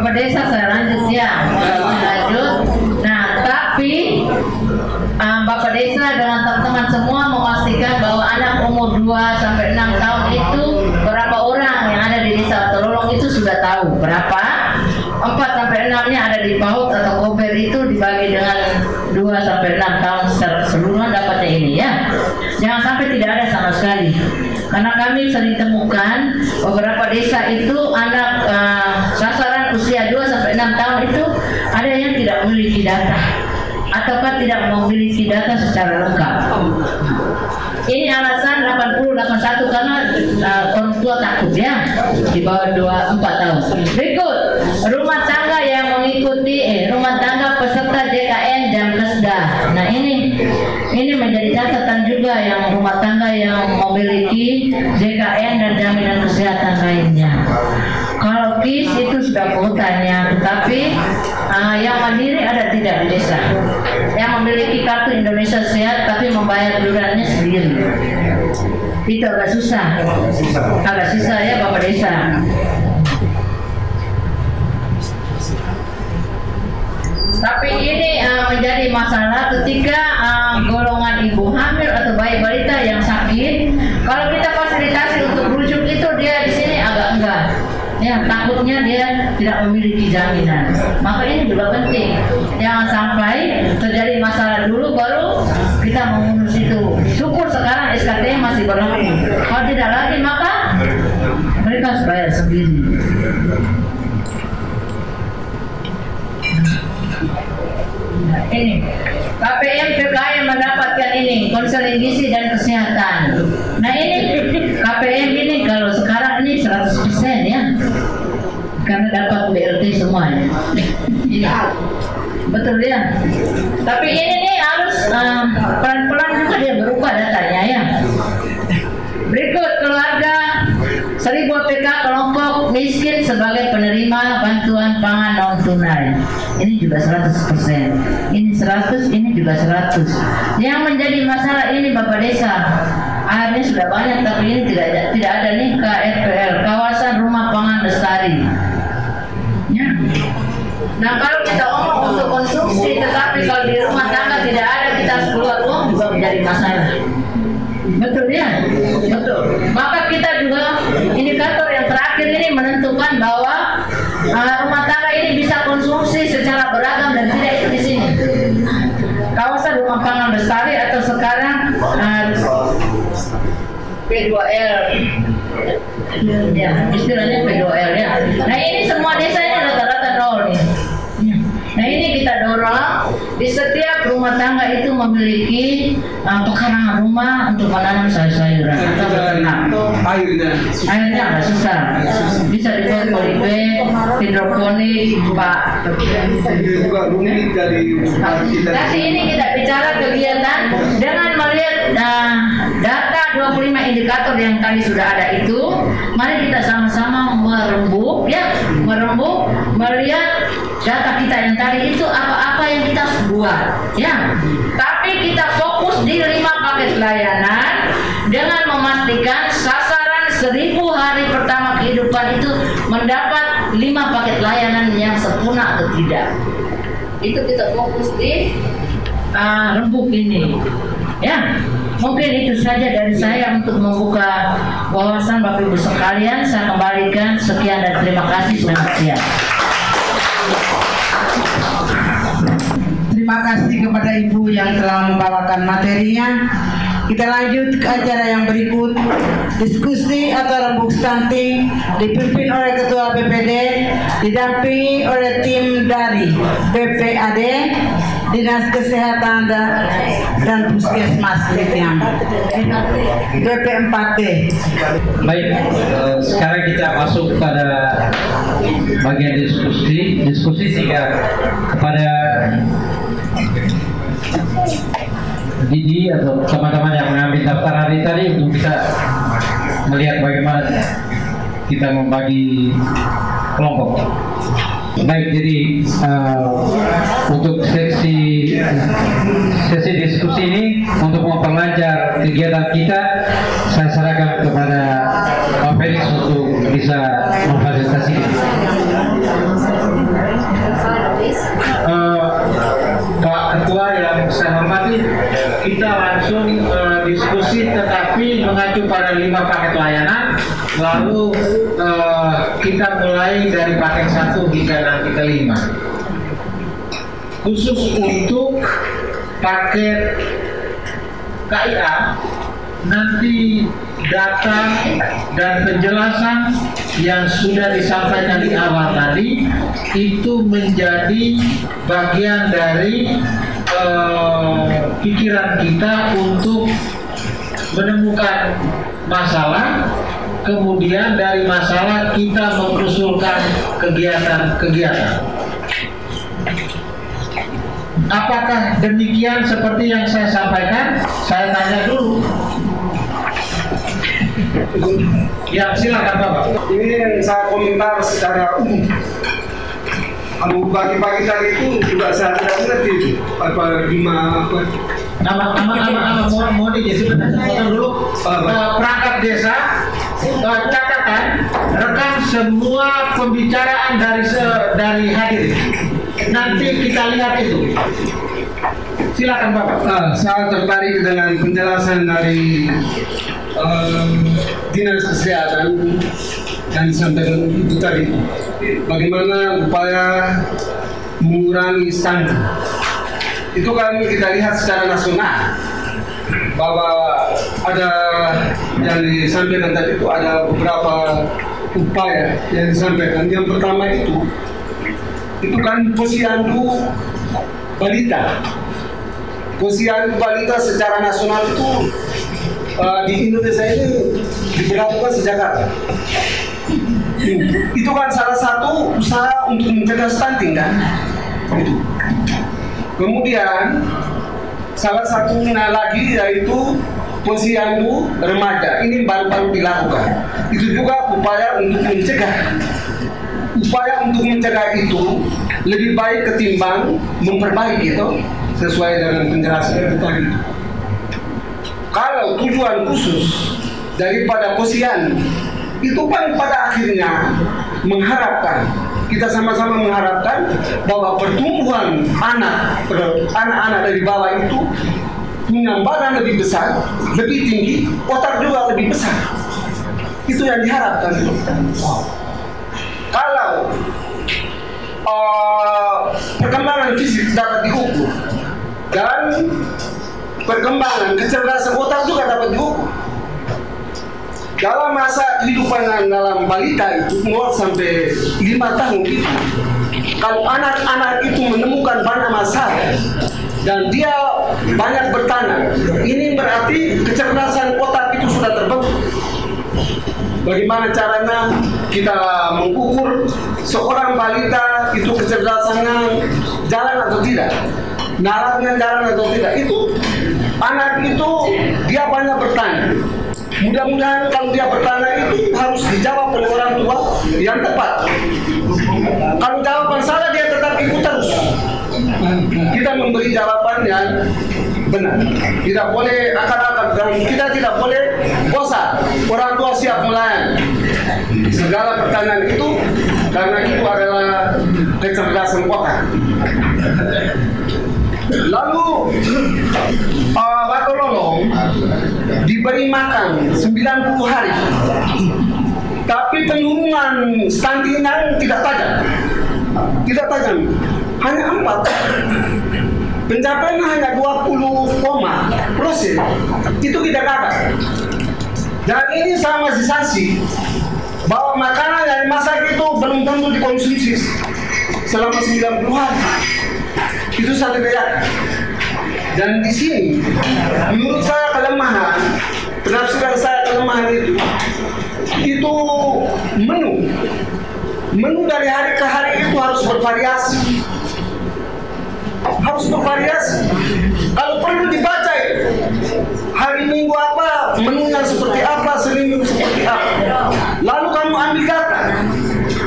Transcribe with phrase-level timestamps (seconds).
[0.00, 1.44] Bapak Desa saya lanjut ya.
[2.00, 2.72] Lanjut.
[3.04, 4.24] Nah, tapi
[5.20, 9.04] uh, Bapak Desa dengan teman-teman semua memastikan bahwa anak umur 2
[9.44, 10.62] sampai 6 tahun itu
[11.04, 14.42] berapa orang yang ada di desa Terolong itu sudah tahu berapa
[15.20, 18.56] 4 sampai 6 nya ada di PAUD atau Kober itu dibagi dengan
[19.12, 21.92] 2 sampai 6 tahun secara keseluruhan dapatnya ini ya.
[22.56, 24.16] Jangan sampai tidak ada sama sekali.
[24.70, 29.10] Karena kami sering temukan beberapa desa itu anak uh,
[32.70, 33.18] memiliki data
[33.90, 36.34] ataukah tidak memiliki data secara lengkap.
[37.90, 38.62] Ini alasan
[39.02, 39.96] 80 81 karena
[40.46, 41.82] uh, orang tua takut ya
[42.30, 43.58] di bawah 2 4 tahun.
[43.98, 44.36] Berikut
[44.94, 49.38] rumah tangga yang mengikuti eh rumah tangga peserta JKN jam kesda.
[49.74, 50.38] Nah, ini
[50.94, 57.32] ini menjadi catatan juga yang rumah tangga yang memiliki JKN dan jaminan kesehatan lainnya.
[58.20, 60.92] Kalau KIS itu sudah kuotanya, tetapi
[61.60, 63.38] uh, yang mandiri ada tidak di desa.
[64.16, 67.76] Yang memiliki kartu Indonesia Sehat tapi membayar iurannya sendiri.
[69.04, 70.00] Itu agak susah.
[70.88, 72.14] Agak susah ya Bapak Desa.
[77.40, 83.80] Tapi ini uh, menjadi masalah ketika uh, golongan ibu hamil atau bayi balita yang sakit.
[84.04, 86.59] Kalau kita fasilitasi untuk rujuk itu dia enggak.
[88.10, 89.06] Ya, takutnya dia
[89.38, 90.74] tidak memiliki jaminan.
[90.98, 92.18] Maka ini juga penting.
[92.58, 95.46] Jangan sampai terjadi masalah dulu baru
[95.78, 96.80] kita mengurus itu.
[97.14, 99.14] Syukur sekarang SKT masih berlaku.
[99.46, 100.74] Kalau tidak lagi maka
[101.62, 102.82] mereka harus bayar sendiri.
[108.50, 108.74] Ini
[109.40, 113.38] KPM PKM mendapatkan ini konseling gizi dan kesehatan.
[113.78, 114.18] Nah ini
[114.82, 115.49] KPM ini
[119.80, 120.44] BLT semuanya.
[121.24, 121.40] Ini
[122.52, 123.00] betul ya.
[123.80, 124.96] Tapi ini nih harus
[125.80, 127.80] pelan-pelan uh, juga dia berubah datanya ya.
[129.30, 130.36] Berikut keluarga
[131.16, 136.12] seribu PK kelompok miskin sebagai penerima bantuan pangan non tunai.
[136.60, 138.36] Ini juga 100%.
[138.36, 140.60] Ini 100, ini juga 100.
[140.60, 142.52] Yang menjadi masalah ini Bapak Desa.
[143.30, 148.42] Airnya sudah banyak tapi ini tidak ada, tidak ada nih KRPL, kawasan rumah pangan lestari.
[151.00, 155.28] Nah kalau kita omong untuk konsumsi tetapi kalau di rumah tangga tidak ada kita harus
[155.32, 156.88] keluar uang juga menjadi masalah.
[157.90, 158.48] Betul ya?
[159.08, 159.40] Betul.
[159.72, 160.78] Maka kita juga
[161.16, 163.84] indikator yang terakhir ini menentukan bahwa
[164.28, 168.06] uh, rumah tangga ini bisa konsumsi secara beragam dan tidak itu di sini.
[169.32, 172.28] Kawasan rumah pangan lestari atau sekarang uh,
[174.10, 174.78] P2L
[176.52, 178.08] ya istilahnya P2L ya.
[178.44, 179.49] Nah ini semua desa
[182.60, 185.96] dorong di setiap rumah tangga itu memiliki
[186.28, 189.58] uh, pekarangan rumah untuk menanam sayur-sayuran atau beternak.
[190.04, 190.50] Airnya.
[190.84, 191.78] Airnya agak susah.
[192.52, 193.88] Bisa dibuat polybag,
[194.20, 195.88] hidroponik, pak.
[198.68, 200.60] Nanti ini kita bicara kegiatan
[201.00, 202.36] dengan melihat uh,
[202.84, 203.22] data
[203.56, 205.60] 25 indikator yang tadi sudah ada itu,
[206.12, 208.52] mari kita sama-sama merembuk ya,
[208.84, 209.48] merembuk
[209.80, 210.50] melihat
[210.84, 213.66] data kita yang tadi itu apa-apa yang kita buat
[213.98, 214.14] ya.
[214.78, 217.90] Tapi kita fokus di lima paket layanan
[218.30, 222.50] dengan memastikan sasaran seribu hari pertama kehidupan itu
[222.86, 226.30] mendapat lima paket layanan yang sempurna atau tidak.
[227.20, 228.54] Itu kita fokus di
[229.34, 230.56] uh, rembuk ini
[231.20, 231.60] ya.
[232.00, 234.56] Mungkin itu saja dari saya untuk membuka
[234.88, 236.48] wawasan Bapak Ibu sekalian.
[236.48, 237.36] Saya kembalikan.
[237.36, 238.56] Sekian dan terima kasih.
[238.64, 239.59] Selamat siang
[243.30, 246.50] Terima kasih kepada Ibu yang telah membawakan materinya.
[247.06, 248.98] Kita lanjut ke acara yang berikut.
[249.54, 251.70] Diskusi atau rembuk stunting
[252.02, 253.50] dipimpin oleh Ketua BPD,
[254.26, 256.26] didampingi oleh tim dari
[256.74, 257.40] BPAD,
[258.34, 262.02] Dinas Kesehatan dan, Puskesmas Litiam.
[263.46, 264.20] BP4D.
[265.22, 267.66] Baik, eh, sekarang kita masuk pada
[269.06, 270.26] bagian diskusi.
[270.26, 271.14] Diskusi sehingga
[271.78, 272.06] kepada
[275.70, 278.72] Didi atau teman-teman yang mengambil daftar hari tadi untuk bisa
[279.92, 280.66] melihat bagaimana
[281.68, 282.74] kita membagi
[283.54, 284.08] kelompok.
[285.06, 285.58] Baik, jadi
[286.02, 286.66] uh,
[287.30, 288.18] untuk sesi
[289.70, 290.64] sesi diskusi ini
[290.98, 293.00] untuk memperlancar kegiatan kita,
[293.70, 294.82] saya serahkan kepada
[295.62, 296.98] Pak Felix untuk bisa
[297.48, 298.14] memfasilitasi.
[304.30, 305.02] saya hormati,
[305.66, 310.38] kita langsung uh, diskusi tetapi mengacu pada lima paket layanan,
[310.78, 311.34] lalu
[311.76, 315.58] uh, kita mulai dari paket satu hingga nanti kelima.
[317.42, 318.62] Khusus untuk
[319.42, 320.16] paket
[321.50, 322.14] KIA,
[322.86, 323.66] nanti
[324.08, 324.60] data
[325.36, 326.38] dan penjelasan
[327.04, 329.44] yang sudah disampaikan di awal tadi
[329.92, 331.36] itu menjadi
[331.84, 333.20] bagian dari
[333.80, 336.68] eh, pikiran kita untuk
[337.76, 338.58] menemukan
[339.06, 339.88] masalah
[340.44, 343.40] kemudian dari masalah kita mengusulkan
[343.78, 345.22] kegiatan-kegiatan.
[348.10, 350.98] Apakah demikian seperti yang saya sampaikan?
[351.28, 352.24] Saya tanya dulu.
[355.50, 356.44] Ya silakan bapak.
[356.74, 358.82] Ini saya komentar secara umum.
[360.40, 362.96] Pagi-pagi tadi itu juga saya tidak mengerti
[363.36, 364.58] apa lima apa?
[365.20, 367.28] Nama nama nama nama mohon mohon izin sebentar
[367.68, 368.08] dulu?
[368.16, 368.40] Eh,
[368.80, 369.54] perangkat desa
[370.24, 371.22] eh, catatan
[371.76, 372.88] rekam semua
[373.20, 375.52] pembicaraan dari se- dari hadir.
[376.32, 377.76] Nanti kita lihat itu.
[379.12, 379.76] Silakan bapak.
[379.84, 382.64] Ah, saya tertarik dengan penjelasan dari
[383.52, 384.08] em,
[384.72, 386.00] dinas kesehatan
[386.72, 388.04] yang disampaikan itu tadi.
[388.60, 390.04] Bagaimana upaya
[391.24, 392.36] mengurangi stunting.
[393.56, 395.56] Itu kan kita lihat secara nasional
[396.54, 396.88] bahwa
[397.64, 397.90] ada
[398.84, 401.24] yang disampaikan tadi itu ada beberapa
[401.72, 403.32] upaya yang disampaikan.
[403.32, 404.28] Yang pertama itu
[405.40, 406.92] itu kan posyandu
[407.80, 408.44] balita
[409.56, 411.68] Posyandu balita secara nasional itu
[412.76, 414.20] uh, di Indonesia ini
[414.56, 415.68] diberlakukan sejak kapan?
[417.76, 420.72] Itu kan salah satu usaha untuk mencegah stunting kan?
[421.52, 421.74] Itu.
[422.96, 423.84] Kemudian
[424.76, 426.80] salah satunya lagi yaitu
[427.20, 430.08] posyandu remaja ini baru-baru dilakukan.
[430.48, 432.34] Itu juga upaya untuk mencegah.
[433.60, 435.20] Upaya untuk mencegah itu
[435.68, 438.08] lebih baik ketimbang memperbaiki itu
[438.56, 440.24] sesuai dengan penjelasan yang tadi.
[441.90, 443.26] Kalau tujuan khusus
[443.98, 445.20] daripada posyandu
[445.80, 447.32] itu kan pada akhirnya
[447.88, 448.68] mengharapkan
[449.10, 450.46] kita sama-sama mengharapkan
[450.86, 452.86] bahwa pertumbuhan anak
[453.34, 454.58] anak-anak dari bawah itu
[455.50, 456.78] punya badan lebih besar,
[457.18, 459.10] lebih tinggi, otak juga lebih besar.
[460.30, 461.10] Itu yang diharapkan.
[463.10, 463.74] Kalau
[465.02, 468.06] uh, perkembangan fisik dapat diukur
[468.94, 469.50] dan
[470.46, 472.86] perkembangan kecerdasan otak juga dapat diukur
[474.60, 478.12] dalam masa kehidupan dalam balita itu 0 sampai
[478.44, 479.28] 5 tahun itu
[480.20, 482.92] kalau anak-anak itu menemukan banyak masalah
[483.64, 484.12] dan dia
[484.76, 485.72] banyak bertanya
[486.04, 488.84] ini berarti kecerdasan otak itu sudah terbentuk.
[490.40, 491.52] Bagaimana caranya
[491.92, 492.16] kita
[492.56, 493.28] mengukur
[493.60, 496.24] seorang balita itu kecerdasannya
[496.72, 497.52] jalan atau tidak?
[498.20, 499.52] Nalarnya jalan atau tidak?
[499.60, 499.78] Itu
[500.60, 501.30] anak itu
[501.92, 502.96] dia banyak bertanya
[503.60, 506.96] mudah-mudahan kalau dia bertanya itu harus dijawab oleh orang tua
[507.36, 507.92] yang tepat.
[509.40, 511.28] Kalau jawaban salah dia tetap ikut terus.
[512.50, 514.06] Kita memberi jawaban yang
[514.90, 515.16] benar.
[515.62, 516.86] Tidak boleh akal-akal.
[516.96, 518.02] Dan kita tidak boleh
[518.48, 518.88] bosan.
[519.28, 520.58] Orang tua siap melayan
[521.50, 522.68] segala pertanyaan itu
[523.30, 524.26] karena itu adalah
[524.98, 526.02] kecerdasan otak
[528.50, 528.86] lalu
[530.34, 531.50] uh, Batu Lolong
[532.46, 534.52] diberi makan 90 hari.
[536.06, 538.92] Tapi penurunan stuntingnya tidak tajam.
[540.06, 540.56] Tidak tajam.
[541.20, 545.46] Hanya 4 pencapaian hanya 20 koma.
[545.78, 546.18] Persen
[546.82, 547.78] itu tidak gagal
[548.90, 550.26] dan ini saya masih saksi
[551.30, 554.12] bahwa makanan yang dimasak itu belum tentu dikonsumsi
[555.06, 556.18] selama 90 hari
[557.40, 558.20] itu satu gaya
[559.34, 560.20] dan di sini
[560.92, 562.20] menurut saya kelemahan
[562.84, 564.34] penafsiran saya kelemahan itu
[565.38, 565.74] itu
[566.58, 566.92] menu.
[568.10, 570.82] Menu dari hari ke hari itu harus bervariasi.
[572.40, 573.70] Harus bervariasi.
[574.34, 575.68] Kalau perlu dibaca itu
[576.56, 580.10] hari minggu apa menunya seperti apa senin minggu seperti apa.
[580.82, 582.00] Lalu kamu ambil data.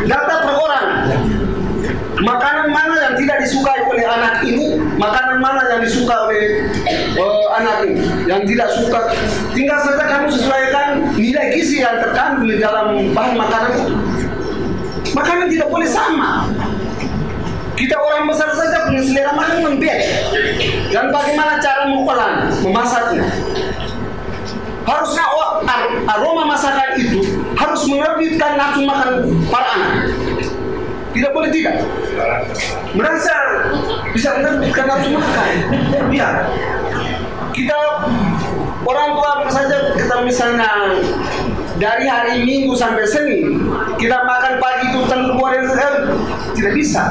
[0.03, 0.53] Data per
[2.23, 4.79] makanan mana yang tidak disukai oleh anak ini?
[4.95, 6.71] Makanan mana yang disuka oleh
[7.19, 7.99] uh, anak ini?
[8.25, 8.99] Yang tidak suka?
[9.51, 10.87] Tinggal saja kamu sesuaikan
[11.19, 13.93] nilai gizi yang terkandung di dalam bahan makanan itu.
[15.13, 16.47] Makanan tidak boleh sama.
[17.73, 19.97] Kita orang besar saja punya selera makan membeda
[20.93, 23.25] dan bagaimana cara mengolah memasaknya?
[24.85, 25.25] Harusnya
[26.05, 27.19] aroma masakan itu
[27.55, 29.11] harus menerbitkan nafsu makan
[29.49, 29.91] para anak.
[31.13, 31.77] Tidak boleh tidak.
[32.97, 33.35] Merasa
[34.11, 35.53] bisa menerbitkan nafsu makan.
[36.09, 36.29] Ya.
[37.53, 37.77] Kita
[38.81, 40.69] orang tua saja kita misalnya
[41.77, 43.69] dari hari Minggu sampai Senin
[44.01, 45.95] kita makan pagi itu telur goreng eh,
[46.57, 47.03] tidak bisa.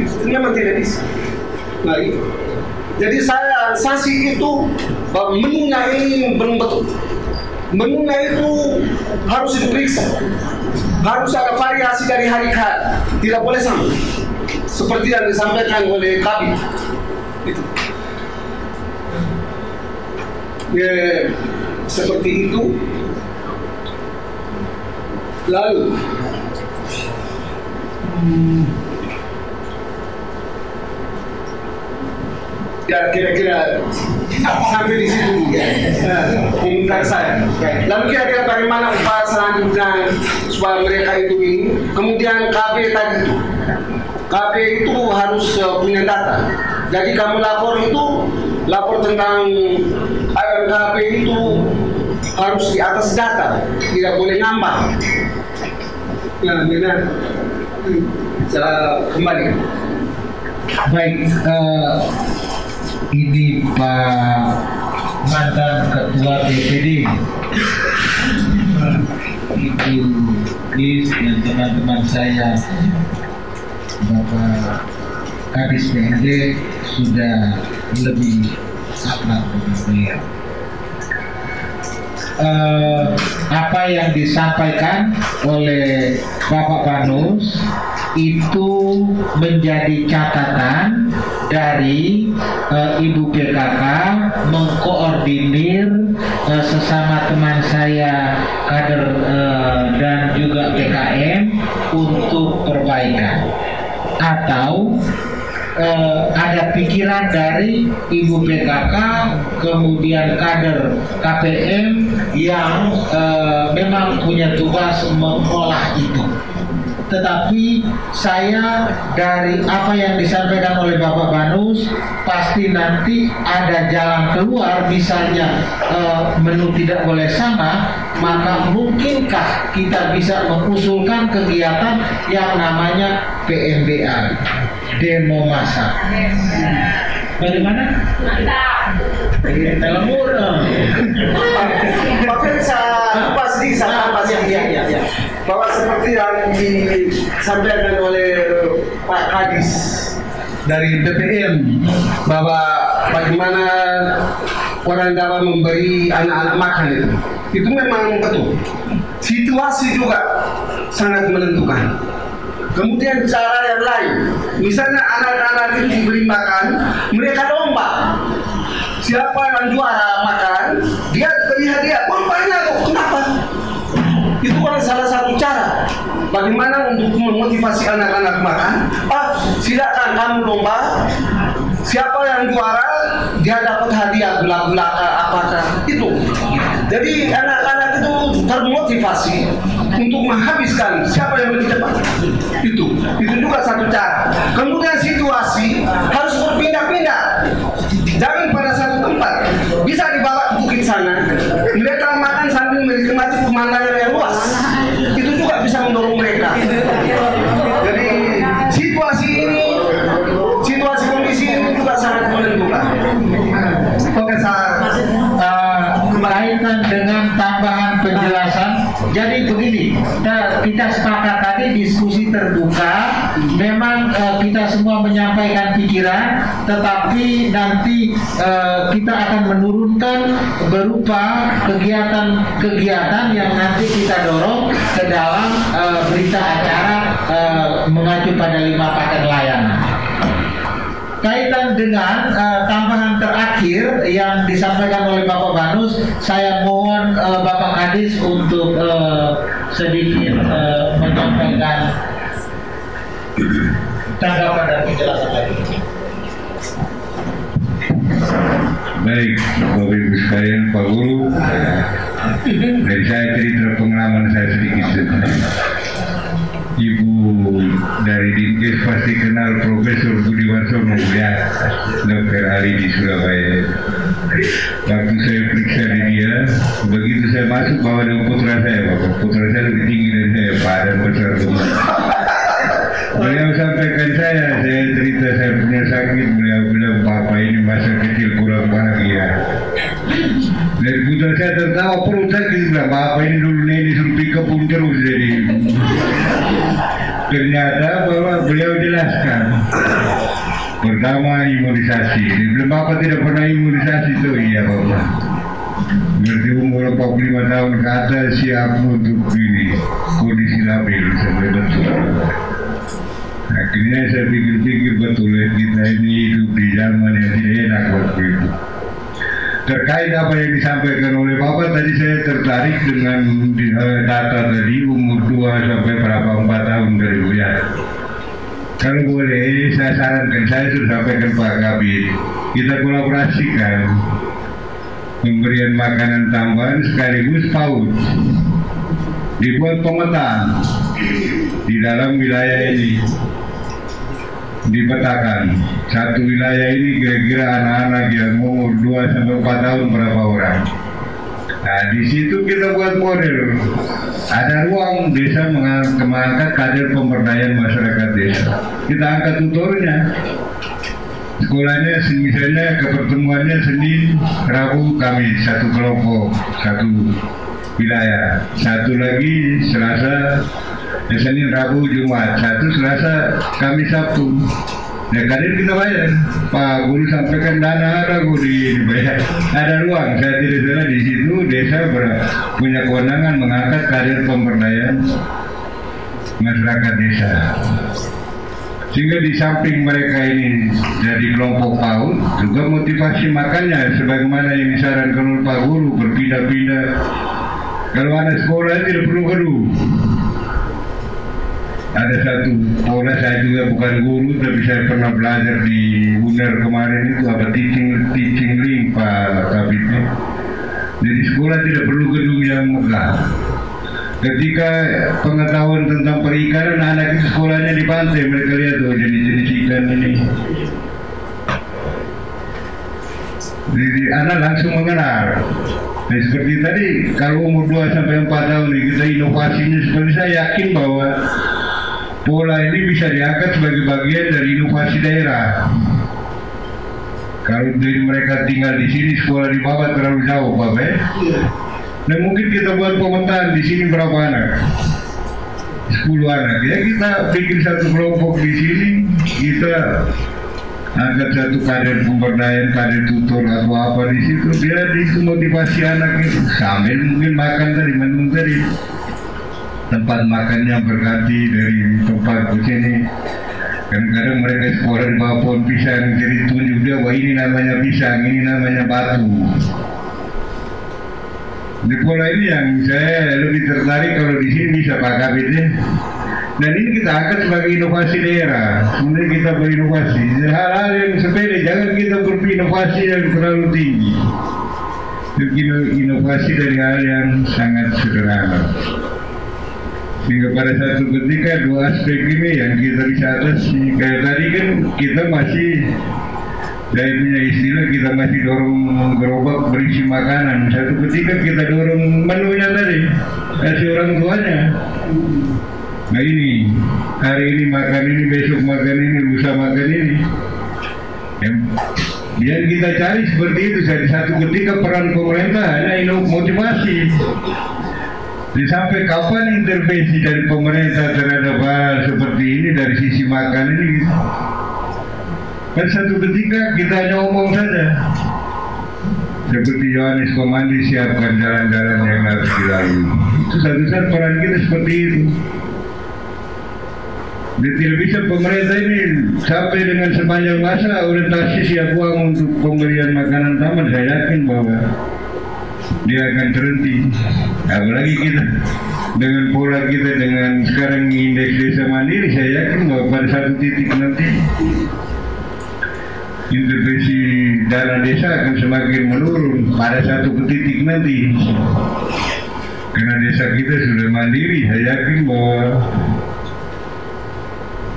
[0.00, 1.00] Itu memang tidak bisa.
[1.84, 2.20] Nah, itu.
[3.00, 4.50] Jadi saya sanksi itu
[5.12, 6.86] menunya ini belum betul.
[7.72, 8.50] Menunya itu
[9.26, 10.04] harus diperiksa.
[11.02, 12.94] Harus ada variasi dari hari ke hari.
[13.18, 13.90] Tidak boleh sama.
[14.70, 16.58] Seperti yang disampaikan oleh Kabit.
[17.42, 17.62] Itu.
[20.72, 20.94] Ya,
[21.90, 22.78] seperti itu.
[25.50, 25.98] Lalu
[32.90, 33.78] ya kira-kira
[34.42, 35.66] sampai di situ ya
[36.58, 37.46] komentar saya.
[37.86, 39.88] Lalu kira-kira bagaimana upaya selanjutnya
[40.50, 41.70] supaya mereka itu ini.
[41.94, 43.34] Kemudian KB tadi itu,
[44.26, 46.50] KB itu harus uh, punya data.
[46.90, 48.04] Jadi kamu lapor itu
[48.68, 49.48] lapor tentang
[50.32, 51.40] AMKP itu
[52.36, 53.60] harus di atas data,
[53.92, 54.96] tidak boleh ngambang.
[56.42, 56.96] Ya, benar.
[58.50, 59.46] Saya kembali.
[60.94, 61.94] Baik, eh,
[63.10, 64.46] ini Pak
[65.26, 67.02] mantan Ketua DPD
[69.58, 70.22] Ibu
[70.70, 72.54] Kris dan teman-teman saya
[74.06, 74.86] Bapak
[75.50, 76.56] Kadis BND
[76.96, 77.60] sudah
[78.00, 78.48] lebih
[79.04, 80.41] akrab dengan beliau.
[82.32, 83.04] Eh,
[83.52, 85.12] apa yang disampaikan
[85.44, 86.16] oleh
[86.48, 87.60] Bapak Panus
[88.16, 89.04] itu
[89.36, 91.12] menjadi catatan
[91.52, 92.32] dari
[92.72, 93.82] eh, Ibu PKK
[94.48, 95.88] mengkoordinir
[96.48, 101.40] eh, sesama teman saya kader eh, dan juga PKM
[101.92, 103.52] untuk perbaikan.
[104.22, 104.96] Atau
[105.78, 108.96] eh, ada pikiran dari ibu PKK
[109.62, 116.24] kemudian kader KPM yang eh, memang punya tugas mengolah itu.
[117.12, 117.84] Tetapi
[118.16, 121.84] saya dari apa yang disampaikan oleh Bapak Banus
[122.24, 125.60] pasti nanti ada jalan keluar misalnya
[125.92, 132.00] eh, menu tidak boleh sama maka mungkinkah kita bisa mengusulkan kegiatan
[132.32, 134.32] yang namanya PMBA
[135.00, 135.96] demo massa
[137.42, 137.82] bagaimana?
[139.82, 140.62] Dalam murah.
[142.22, 145.00] Bahkan saya lupa sedikit saya tambah sedikit ya, ya.
[145.44, 148.28] bahwa seperti yang disampaikan oleh
[149.04, 149.70] Pak Kadis
[150.70, 151.82] dari BPM
[152.30, 152.60] bahwa
[153.10, 153.64] bagaimana
[154.86, 157.08] orang dapat memberi anak-anak makan itu
[157.52, 158.54] itu memang betul
[159.18, 160.22] situasi juga
[160.94, 161.98] sangat menentukan
[162.72, 164.12] kemudian cara yang lain.
[164.60, 166.64] Misalnya anak-anak itu diberi makan
[167.12, 168.16] mereka lomba
[169.02, 170.62] siapa yang juara makan
[171.10, 173.20] dia beri hadiah oh banyak kok kenapa?
[174.42, 175.86] Itu kan salah satu cara.
[176.32, 178.74] Bagaimana untuk memotivasi anak-anak makan?
[179.12, 181.06] Ah silakan kamu lomba
[181.82, 182.86] siapa yang juara
[183.42, 184.86] dia dapat hadiah gula-gula
[185.28, 186.08] apakah itu.
[186.88, 188.14] Jadi anak-anak itu
[188.46, 189.36] termotivasi
[189.98, 191.92] untuk menghabiskan siapa yang lebih cepat?
[192.64, 192.86] Itu.
[193.20, 194.32] Itu juga satu cara.
[194.56, 197.22] Kemudian situasi harus berpindah-pindah.
[198.16, 199.32] Jangan pada satu tempat.
[199.82, 201.26] Bisa dibawa ke bukit sana
[201.74, 204.36] mereka makan sambil menikmati pemandangan yang luas.
[205.18, 206.54] Itu juga bisa mendorong mereka.
[207.82, 208.06] Jadi
[208.70, 209.66] situasi ini
[210.62, 212.84] situasi kondisi ini juga sangat menentukan.
[214.12, 214.72] Oke saya
[215.42, 215.80] Eh,
[216.22, 218.61] kaitan dengan tambahan penjelasan.
[219.12, 222.96] Jadi begini, kita, kita sepakat tadi diskusi terbuka.
[223.60, 230.18] Memang eh, kita semua menyampaikan pikiran, tetapi nanti eh, kita akan menurunkan
[230.72, 238.96] berupa kegiatan-kegiatan yang nanti kita dorong ke dalam eh, berita acara eh, mengacu pada lima
[238.96, 239.71] paket layanan
[241.82, 248.78] dengan uh, tambahan terakhir yang disampaikan oleh Bapak Banus, saya mohon uh, Bapak Kadis untuk
[248.78, 249.42] uh,
[249.74, 251.90] sedikit uh, menyampaikan
[254.22, 255.54] tanggapan dan penjelasan tadi.
[259.02, 259.34] Baik,
[259.74, 261.18] Bapak Ibu sekalian, Pak Guru,
[262.86, 265.06] dari saya cerita pengalaman saya sedikit.
[266.78, 267.11] Ibu
[268.06, 271.30] dari Dinkes pasti kenal Profesor Budi Warsono ya,
[272.06, 273.54] Dokter Ali di Surabaya.
[274.86, 276.34] Waktu saya periksa di dia,
[276.88, 279.12] begitu saya masuk bawa dengan putra saya, Bapak.
[279.20, 281.66] Putra saya lebih tinggi dari saya, badan besar semua.
[283.12, 288.72] Beliau sampaikan saya, saya cerita saya punya sakit, beliau bilang Bapak ini masa kecil kurang
[288.72, 289.26] bahagia.
[290.80, 294.32] Dan putra saya tertawa perut sakit bilang Bapak ini dulu ini suruh pick
[294.72, 295.28] terus jadi
[297.32, 299.42] ternyata bahwa beliau jelaskan.
[300.82, 302.22] Pertama imunisasi.
[302.52, 304.30] Bilang Bapak tidak pernah imunisasi itu.
[304.36, 305.04] Iya Bapak.
[306.22, 309.74] Berarti umur 45 tahun ke atas siap untuk ini.
[310.20, 311.92] Kondisi labil sampai betul.
[313.52, 318.71] Akhirnya saya pikir-pikir betul kita ini hidup di zaman yang tidak enak waktu itu
[319.62, 323.20] terkait apa yang disampaikan oleh Bapak tadi saya tertarik dengan
[323.54, 327.50] eh, data tadi umur 2 sampai berapa 4 tahun dari ya.
[328.82, 332.04] Kalau boleh saya sarankan saya sudah sampaikan Pak Kabit
[332.52, 333.78] kita kolaborasikan
[335.22, 337.94] pemberian makanan tambahan sekaligus PAUD
[339.38, 340.60] dibuat pemetaan
[341.64, 342.98] di dalam wilayah ini
[344.70, 345.58] dipetakan
[345.90, 350.58] satu wilayah ini kira-kira anak-anak yang umur 2 sampai 4 tahun berapa orang.
[351.62, 353.54] Nah, di situ kita buat model.
[354.30, 358.46] Ada ruang desa menga- mengangkat kader pemberdayaan masyarakat desa.
[358.86, 359.96] Kita angkat tutornya.
[361.42, 364.14] Sekolahnya misalnya kepertemuannya Senin,
[364.46, 366.86] Rabu, Kamis satu kelompok, satu
[367.82, 368.46] wilayah.
[368.58, 370.46] Satu lagi Selasa,
[371.10, 372.38] Senin, Rabu, Jumat.
[372.40, 373.14] Satu Selasa,
[373.58, 374.26] Kamis, Sabtu.
[375.12, 376.08] Ya kadir kita bayar.
[376.48, 379.20] Pak Guru sampaikan dana guru di- dibayar.
[379.52, 380.16] Ada ruang.
[380.16, 382.16] Saya tidak salah di situ desa ber-
[382.56, 384.96] punya kewenangan mengangkat karir pemberdayaan
[386.40, 387.32] masyarakat desa.
[388.92, 390.68] Sehingga di samping mereka ini
[391.00, 396.84] jadi kelompok PAUD, juga motivasi makannya sebagaimana yang disarankan oleh Pak Guru berpindah-pindah.
[397.92, 399.54] Kalau ada sekolah tidak perlu guru.
[401.92, 402.50] Ada satu
[402.88, 405.80] pola saya juga bukan guru tapi saya pernah belajar di
[406.24, 410.02] UNER kemarin itu apa teaching teaching link Pak Kabitnya.
[411.04, 413.12] Jadi sekolah tidak perlu gedung yang megah.
[414.24, 414.70] Ketika
[415.20, 420.10] pengetahuan tentang perikanan anak itu sekolahnya di pantai mereka lihat tuh jenis-jenis ikan ini.
[423.72, 425.24] Jadi anak langsung mengenal.
[426.12, 426.86] Nah, seperti tadi
[427.20, 431.06] kalau umur 2 sampai 4 tahun kita inovasinya seperti saya yakin bahwa
[432.22, 435.46] pola ini bisa diangkat sebagai bagian dari inovasi daerah.
[437.42, 440.94] Kalau dari mereka tinggal di sini sekolah di bawah terlalu jauh, Pak ya.
[442.06, 444.46] Dan mungkin kita buat pemetaan di sini berapa anak?
[446.06, 446.58] 10 anak.
[446.66, 448.88] Ya kita bikin satu kelompok di sini,
[449.26, 450.06] kita
[450.94, 454.48] angkat satu kader pemberdayaan, kader tutor atau apa di situ.
[454.62, 458.54] Dia itu motivasi anak itu sambil mungkin makan tadi, menu tadi
[459.92, 462.94] tempat makannya berganti dari tempat sini.
[463.92, 468.40] Kadang-kadang mereka sekolah di bawah pohon pisang, jadi tunjuk dia bahwa ini namanya pisang, ini
[468.40, 469.28] namanya batu.
[471.82, 475.64] Di pola ini yang saya lebih tertarik kalau di sini bisa Pak Kabit ya.
[476.62, 478.68] Dan ini kita angkat sebagai inovasi daerah.
[478.96, 480.22] Sebenarnya kita berinovasi.
[480.46, 484.12] Hal-hal yang sepele, jangan kita berinovasi yang terlalu tinggi.
[486.00, 488.60] Inovasi dari hal yang sangat sederhana.
[490.22, 493.80] Sehingga pada satu ketika dua aspek ini yang kita bisa atasi.
[493.98, 495.70] Kayak tadi kan kita masih
[496.92, 498.80] saya punya istilah kita masih dorong
[499.16, 500.68] gerobak berisi makanan.
[500.70, 502.98] Satu ketika kita dorong menunya tadi,
[503.64, 504.58] kasih orang tuanya.
[506.12, 506.68] Nah ini,
[507.24, 510.16] hari ini makan ini, besok makan ini, lusa makan ini.
[512.42, 516.96] Yang, kita cari seperti itu, satu ketika peran pemerintah hanya motivasi.
[518.52, 524.04] Jadi sampai kapan intervensi dari pemerintah terhadap hal seperti ini dari sisi makan ini?
[525.72, 527.84] Kan satu ketika kita hanya omong saja.
[529.52, 533.04] Seperti Yohanes Komandi siapkan jalan-jalan yang harus dilalui.
[533.40, 535.20] Itu satu-satu peran kita seperti itu.
[537.56, 539.00] Tidak bisa pemerintah ini
[539.44, 543.86] sampai dengan sepanjang masa orientasi siap uang untuk pemberian makanan taman.
[543.92, 544.76] Saya yakin bahwa
[546.06, 546.96] dia akan terhenti.
[547.70, 548.42] Apalagi kita
[549.20, 554.26] dengan pola kita dengan sekarang indeks desa mandiri, saya yakin bahwa pada satu titik nanti
[556.52, 557.18] intervensi
[557.72, 561.32] dana desa akan semakin menurun pada satu titik nanti.
[562.92, 565.60] Karena desa kita sudah mandiri, saya yakin bahwa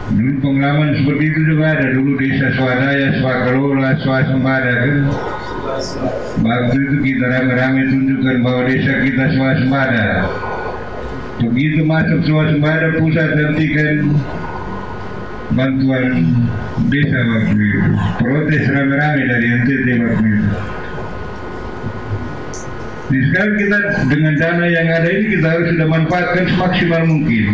[0.06, 4.98] Dulu pengalaman seperti itu juga ada dulu desa swadaya, swakelola, swasembada kan.
[6.40, 10.08] Waktu itu kita rame-rame tunjukkan bahwa desa kita swasembada.
[11.44, 14.16] Begitu masuk swasembada pusat hentikan
[15.52, 16.32] bantuan
[16.88, 17.92] desa waktu itu.
[18.24, 20.50] Protes rame-rame dari NTT waktu itu.
[23.06, 23.78] Jadi sekarang kita
[24.10, 27.46] dengan dana yang ada ini kita harus sudah manfaatkan semaksimal mungkin.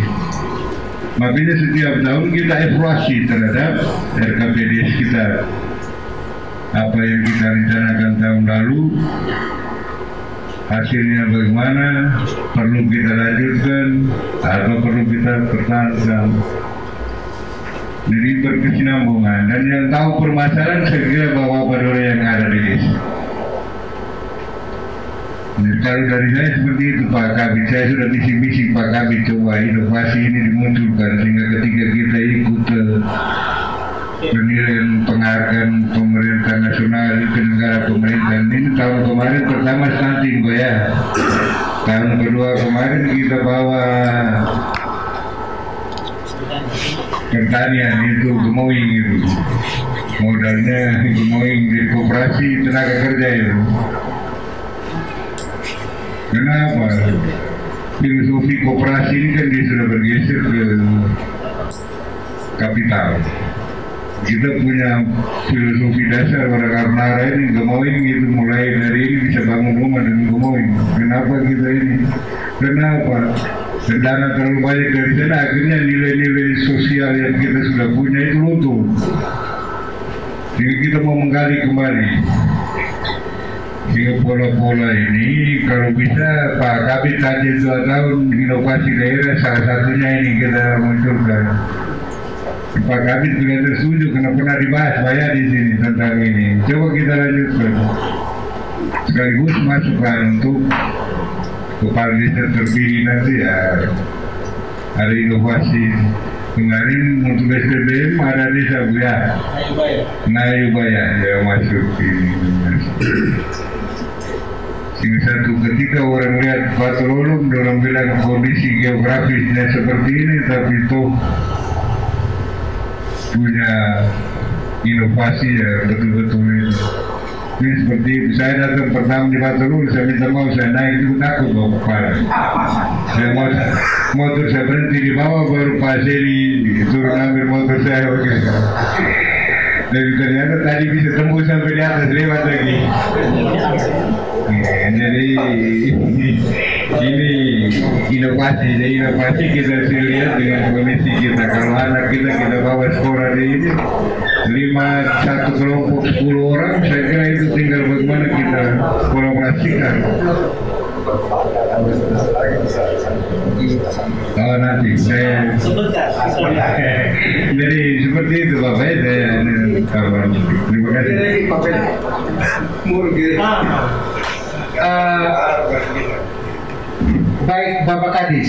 [1.19, 3.71] Makanya setiap tahun kita evaluasi terhadap
[4.15, 5.25] RKPDS kita.
[6.71, 8.81] Apa yang kita rencanakan tahun lalu,
[10.71, 11.87] hasilnya bagaimana,
[12.55, 13.87] perlu kita lanjutkan
[14.39, 16.27] atau perlu kita pertahankan.
[18.01, 22.97] Jadi berkesinambungan dan yang tahu permasalahan saya kira bahwa Badora yang ada di desa.
[25.61, 30.39] Kalau dari saya seperti itu Pak Kabit, saya sudah bising-bising Pak Kabit coba inovasi ini
[30.49, 32.97] dimunculkan sehingga ketika kita ikut eh,
[34.29, 34.89] penilaian
[35.21, 40.73] penghargaan pemerintah nasional ke negara pemerintahan ini tahun kemarin pertama stunting Pak ya.
[41.85, 43.85] Tahun kedua kemarin kita bawa
[47.29, 49.17] pertanian itu gemoing itu
[50.25, 50.81] modalnya
[51.13, 53.55] gemoing di koperasi tenaga kerja itu
[56.33, 56.85] kenapa?
[58.01, 60.65] Filosofi koperasi ini kan dia sudah bergeser ke
[62.57, 63.21] kapital
[64.21, 64.89] kita punya
[65.49, 67.45] filosofi dasar pada Karnara ini.
[67.57, 71.95] Gemoing itu mulai dari ini bisa bangun rumah dengan gemoing kenapa kita ini?
[72.61, 73.17] Kenapa?
[73.81, 78.85] Dan dana terlalu banyak dari sana akhirnya nilai-nilai sosial yang kita sudah punya itu luntur
[80.61, 82.07] jadi kita mau menggali kembali.
[83.91, 86.29] Sehingga pola-pola ini kalau bisa
[86.61, 91.43] Pak Kabit tadi dua tahun inovasi daerah salah satunya ini kita munculkan
[92.71, 96.45] Pak Kabit juga tersetuju karena pernah dibahas banyak di sini tentang ini.
[96.63, 97.73] Coba kita lanjutkan.
[99.11, 100.57] Sekaligus masukkan untuk
[101.83, 103.57] kepala desa terpilih nanti ya.
[104.95, 105.85] Ada inovasi.
[106.51, 109.15] Kemarin untuk SPBM ada desa ya.
[110.31, 112.31] Nayubaya ya masuk ini
[115.01, 121.01] sehingga satu ketika orang lihat Batu Lolong orang bilang kondisi geografisnya seperti ini tapi itu
[123.31, 123.71] punya
[124.83, 126.73] inovasi ya betul-betul ini
[127.61, 128.13] ini seperti.
[128.41, 132.11] Saya datang pertama di Batu saya minta mau saya naik itu takut bawa kepala.
[133.13, 133.47] Saya mau
[134.17, 136.41] motor saya berhenti di bawah baru Pak Seli
[136.89, 138.33] turun ambil motor saya oke.
[139.91, 142.77] Dan ternyata tadi bisa tembus sampai di atas lewat lagi.
[144.91, 145.27] Jadi
[147.01, 147.33] ini
[148.13, 151.43] inovasi, jadi inovasi kita sih lihat dengan kondisi kita.
[151.49, 153.69] Kalau anak kita kita bawa sekolah di ini
[154.51, 154.89] lima
[155.25, 158.61] satu kelompok sepuluh orang, saya kira itu tinggal bagaimana kita
[159.09, 159.95] kolaborasikan.
[164.31, 165.57] Oh nanti saya
[167.59, 170.29] jadi seperti itu Bapak ya saya ini kabar.
[170.69, 171.15] Terima kasih.
[174.81, 176.30] Eh,
[177.51, 178.47] baik Bapak Kadis,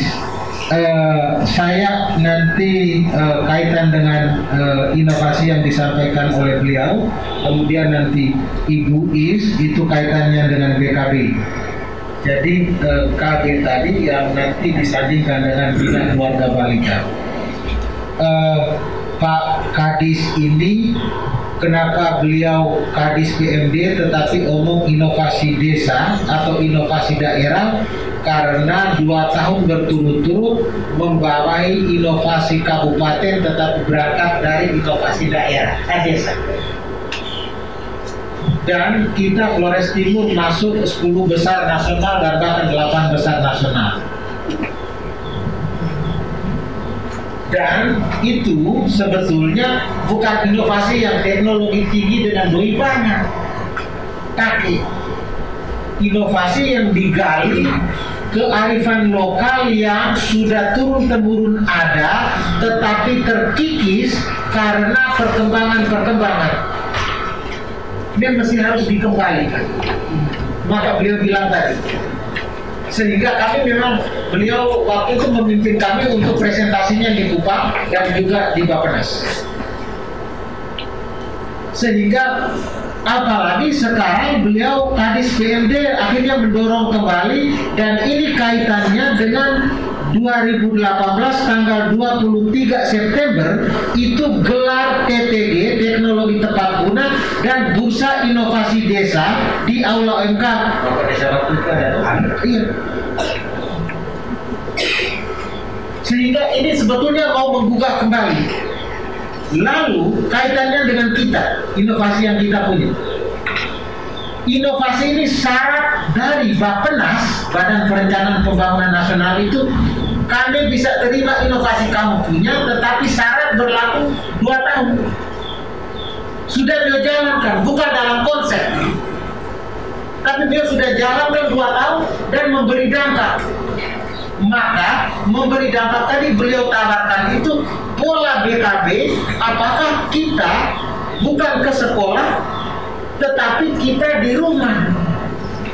[0.71, 7.11] eh, saya nanti eh, kaitan dengan eh, inovasi yang disampaikan oleh beliau,
[7.43, 8.39] kemudian nanti
[8.71, 11.15] Ibu Is itu kaitannya dengan BKB.
[12.23, 16.99] Jadi eh, KB tadi yang nanti disandingkan dengan bina keluarga balita.
[18.23, 18.63] Eh,
[19.19, 20.95] Pak Kadis ini
[21.59, 27.83] kenapa beliau Kadis PMD tetapi omong inovasi desa atau inovasi daerah
[28.23, 35.79] karena dua tahun berturut-turut membawahi inovasi kabupaten tetapi berangkat dari inovasi daerah.
[35.91, 36.33] Eh, desa?
[38.63, 43.99] Dan kita Flores Timur masuk ke 10 besar nasional dan bahkan 8 besar nasional.
[47.51, 53.23] Dan itu sebetulnya bukan inovasi yang teknologi tinggi dengan duit banyak.
[54.39, 54.81] Tapi
[56.01, 57.67] inovasi yang digali
[58.33, 64.17] kearifan lokal yang sudah turun temurun ada tetapi terkikis
[64.51, 66.53] karena perkembangan-perkembangan.
[68.17, 69.65] Dia mesti harus dikembalikan.
[70.69, 71.77] Maka beliau bilang tadi.
[72.93, 78.69] Sehingga kami memang beliau waktu itu memimpin kami untuk presentasinya di Kupang dan juga di
[78.69, 79.41] Bapenas.
[81.73, 82.53] Sehingga
[83.03, 89.51] apalagi sekarang beliau Kadis PMD akhirnya mendorong kembali dan ini kaitannya dengan
[90.13, 90.77] 2018
[91.49, 93.49] tanggal 23 September
[93.97, 97.07] itu gelar TTG Teknologi Tepat Guna
[97.41, 100.45] dan Bursa Inovasi Desa di Aula OMK.
[100.45, 101.87] Bapak Desa Batu itu ada
[102.45, 102.63] Iya.
[106.03, 108.72] Sehingga ini sebetulnya mau menggugah kembali.
[109.53, 111.45] Lalu kaitannya dengan kita,
[111.77, 112.89] inovasi yang kita punya.
[114.43, 119.71] Inovasi ini syarat dari Bappenas, Badan Perencanaan Pembangunan Nasional itu
[120.27, 124.11] kami bisa terima inovasi kamu punya, tetapi syarat berlaku
[124.41, 125.13] dua tahun.
[126.49, 128.65] Sudah dia jalankan, bukan dalam konsep.
[130.23, 131.99] Tapi dia sudah jalankan dua tahun
[132.33, 133.45] dan memberi dampak.
[134.43, 137.63] Maka memberi dampak tadi beliau tawarkan itu
[137.95, 140.53] pola BKB apakah kita
[141.23, 142.29] bukan ke sekolah
[143.23, 144.91] tetapi kita di rumah.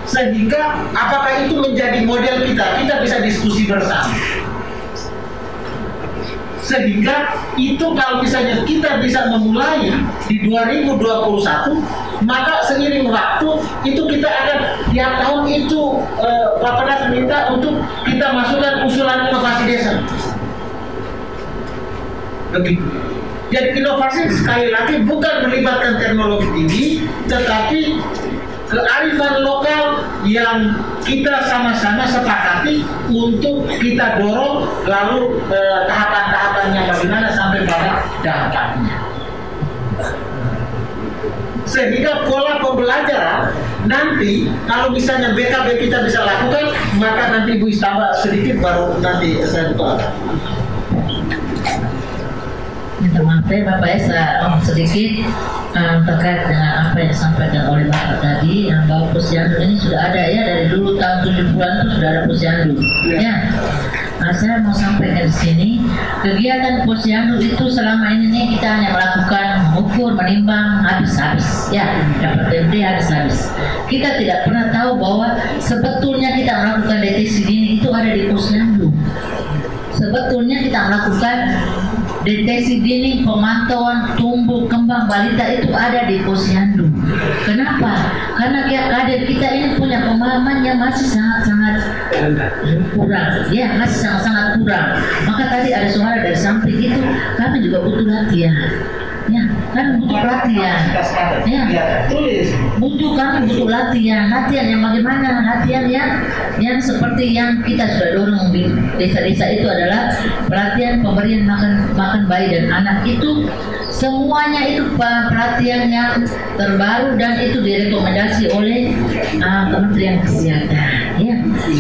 [0.09, 2.81] Sehingga apakah itu menjadi model kita?
[2.81, 4.09] Kita bisa diskusi bersama
[6.63, 9.95] sehingga itu kalau misalnya kita bisa memulai
[10.27, 13.49] di 2021 maka seiring waktu
[13.87, 14.59] itu kita akan
[14.91, 15.81] tiap tahun itu
[16.19, 19.93] eh, Bapak minta untuk kita masukkan usulan inovasi desa.
[22.53, 23.09] Begitu
[23.49, 26.85] jadi inovasi sekali lagi bukan melibatkan teknologi tinggi
[27.29, 27.81] tetapi
[28.69, 38.05] kearifan lokal yang kita sama-sama sepakati untuk kita dorong lalu eh, tahapan-tahapannya bagaimana sampai pada
[38.21, 38.97] dampaknya.
[41.69, 43.53] Sehingga pola pembelajaran
[43.89, 49.73] nanti kalau misalnya BKB kita bisa lakukan maka nanti Ibu tambah sedikit baru nanti saya
[49.77, 50.13] buka
[53.19, 55.11] Minta maaf ya Bapak ya, saya ngomong sedikit
[55.75, 60.23] um, terkait dengan apa yang disampaikan oleh Bapak tadi yang bahwa posyandu ini sudah ada
[60.23, 62.75] ya dari dulu tahun 70-an itu sudah ada posyandu
[63.19, 63.35] ya.
[64.23, 65.69] Nah, saya mau sampaikan di sini
[66.23, 72.75] kegiatan posyandu itu selama ini nih kita hanya melakukan mengukur, menimbang, habis-habis ya dapat DMD
[72.87, 73.51] habis-habis.
[73.91, 78.95] Kita tidak pernah tahu bahwa sebetulnya kita melakukan deteksi dini itu ada di posyandu.
[79.99, 81.37] Sebetulnya kita melakukan
[82.27, 86.91] deteksi dini pemantauan tumbuh kembang balita itu ada di posyandu.
[87.47, 87.93] Kenapa?
[88.39, 91.83] Karena kader kita ini punya pemahaman yang masih sangat-sangat
[92.95, 93.31] kurang.
[93.55, 94.87] Ya, masih sangat-sangat kurang.
[95.27, 97.03] Maka tadi ada suara dari samping itu,
[97.39, 98.55] kami juga butuh latihan.
[99.79, 100.79] Ya, kan butuh latihan.
[101.47, 102.51] Ya, tulis.
[102.83, 104.27] Butuh kami butuh latihan.
[104.27, 105.29] Latihan yang bagaimana?
[105.47, 106.11] Latihan yang
[106.59, 108.67] yang seperti yang kita sudah dorong di
[108.99, 110.11] desa-desa itu adalah
[110.51, 113.47] pelatihan pemberian makan makan bayi dan anak itu.
[113.87, 116.27] Semuanya itu pelatihan yang
[116.59, 118.99] terbaru dan itu direkomendasi oleh
[119.39, 120.87] uh, Kementerian Kesehatan.
[121.23, 121.35] Ya.